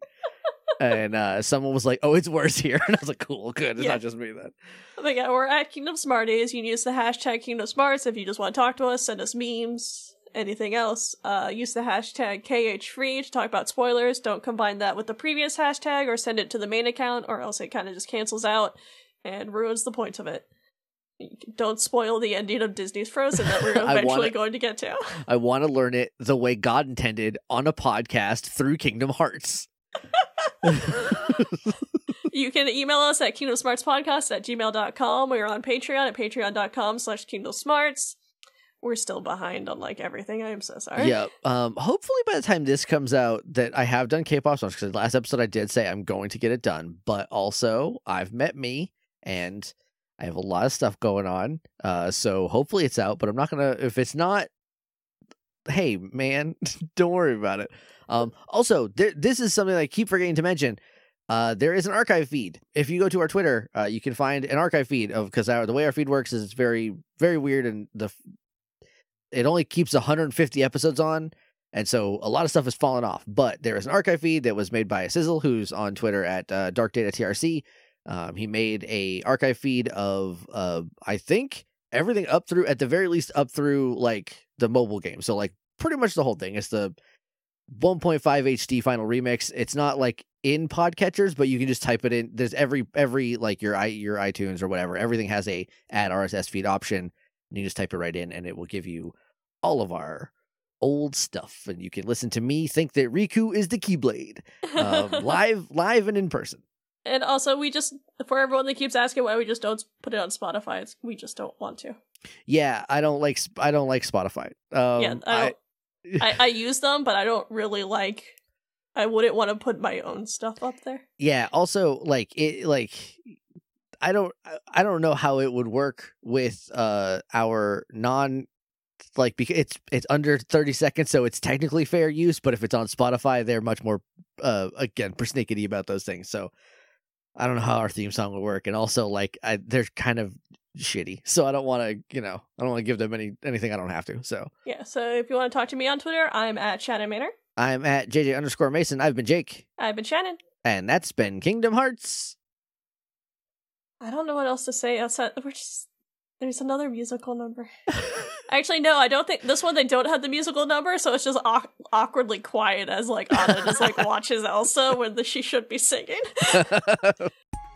[0.81, 3.79] and uh, someone was like, "Oh, it's worse here," and I was like, "Cool, good.
[3.79, 3.93] It's yeah.
[3.93, 4.53] not just me then."
[4.97, 6.53] But yeah, we're at Kingdom Smarties.
[6.53, 9.07] You can use the hashtag Kingdom Smarts if you just want to talk to us,
[9.07, 11.15] send us memes, anything else.
[11.25, 14.21] Uh, use the hashtag KHFree to talk about spoilers.
[14.21, 17.41] Don't combine that with the previous hashtag or send it to the main account, or
[17.41, 18.77] else it kind of just cancels out
[19.25, 20.47] and ruins the point of it.
[21.57, 24.97] don't spoil the ending of Disney's Frozen that we're eventually wanna, going to get to.
[25.27, 29.69] I want to learn it the way God intended on a podcast through Kingdom Hearts.
[32.33, 35.31] you can email us at kingdomsmartspodcast at gmail.com.
[35.31, 38.17] We're on Patreon at patreon.com slash kingdomsmarts.
[38.81, 40.45] We're still behind on like everything.
[40.45, 41.09] I am so sorry.
[41.09, 41.27] Yeah.
[41.45, 41.75] Um.
[41.77, 45.17] Hopefully, by the time this comes out, that I have done K-pop songs because last
[45.17, 46.99] episode I did say I'm going to get it done.
[47.05, 48.93] But also, I've met me
[49.29, 49.73] and
[50.19, 51.61] I have a lot of stuff going on.
[51.85, 53.77] Uh, so hopefully it's out, but I'm not gonna.
[53.79, 54.49] If it's not,
[55.69, 56.57] hey man,
[56.97, 57.71] don't worry about it.
[58.09, 60.79] Um, also, th- this is something I keep forgetting to mention.
[61.29, 62.59] Uh, there is an archive feed.
[62.75, 65.47] If you go to our Twitter, uh, you can find an archive feed of because
[65.47, 68.11] the way our feed works is it's very very weird and the
[69.31, 71.33] it only keeps 150 episodes on.
[71.75, 74.45] And so a lot of stuff has fallen off, but there is an archive feed
[74.45, 77.63] that was made by Sizzle, who's on Twitter at uh, Dark Data TRC.
[78.09, 82.87] Um, he made a archive feed of uh, I think everything up through at the
[82.87, 85.21] very least up through like the mobile game.
[85.21, 86.55] So like pretty much the whole thing.
[86.55, 86.95] It's the
[87.79, 89.53] 1.5 HD final remix.
[89.55, 92.31] It's not like in podcatchers, but you can just type it in.
[92.33, 94.97] There's every every like your i your iTunes or whatever.
[94.97, 97.13] Everything has a add RSS feed option.
[97.51, 99.15] And you just type it right in, and it will give you
[99.63, 100.33] all of our
[100.81, 104.41] old stuff, and you can listen to me think that Riku is the Keyblade
[104.77, 106.63] um, live live and in person.
[107.05, 107.95] And also, we just
[108.27, 111.17] for everyone that keeps asking why we just don't put it on Spotify, it's, we
[111.17, 111.95] just don't want to.
[112.47, 114.53] Yeah, I don't like I don't like Spotify.
[114.73, 115.55] Um, yeah, I,
[116.21, 118.25] I, I, I use them, but I don't really like.
[118.95, 121.03] I wouldn't want to put my own stuff up there.
[121.19, 121.49] Yeah.
[121.53, 122.93] Also, like it, like
[124.01, 124.35] I don't,
[124.73, 128.47] I don't know how it would work with uh our non
[129.17, 132.75] like because it's it's under 30 seconds so it's technically fair use but if it's
[132.75, 134.01] on spotify they're much more
[134.43, 136.51] uh again persnickety about those things so
[137.39, 140.19] I don't know how our theme song would work, and also like I, they're kind
[140.19, 140.35] of
[140.77, 143.33] shitty, so I don't want to, you know, I don't want to give them any
[143.45, 144.23] anything I don't have to.
[144.25, 147.09] So yeah, so if you want to talk to me on Twitter, I'm at Shannon
[147.09, 147.31] Manor.
[147.57, 149.01] I'm at JJ underscore Mason.
[149.01, 149.67] I've been Jake.
[149.79, 150.39] I've been Shannon.
[150.65, 152.37] And that's been Kingdom Hearts.
[154.01, 155.33] I don't know what else to say outside.
[155.43, 155.89] We're just
[156.41, 157.69] there's another musical number.
[158.51, 161.25] Actually, no, I don't think this one they don't have the musical number, so it's
[161.25, 161.63] just au-
[161.93, 166.21] awkwardly quiet as like Anna just like watches Elsa when the, she should be singing.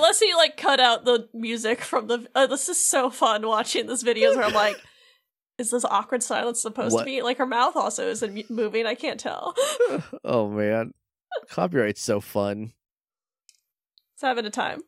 [0.00, 2.26] Unless he like cut out the music from the.
[2.34, 4.76] Uh, this is so fun watching this videos where I'm like,
[5.58, 7.00] is this awkward silence supposed what?
[7.00, 7.20] to be?
[7.20, 8.86] Like her mouth also isn't moving.
[8.86, 9.54] I can't tell.
[10.24, 10.94] oh man,
[11.50, 12.72] copyright's so fun.
[14.14, 14.80] It's having a time.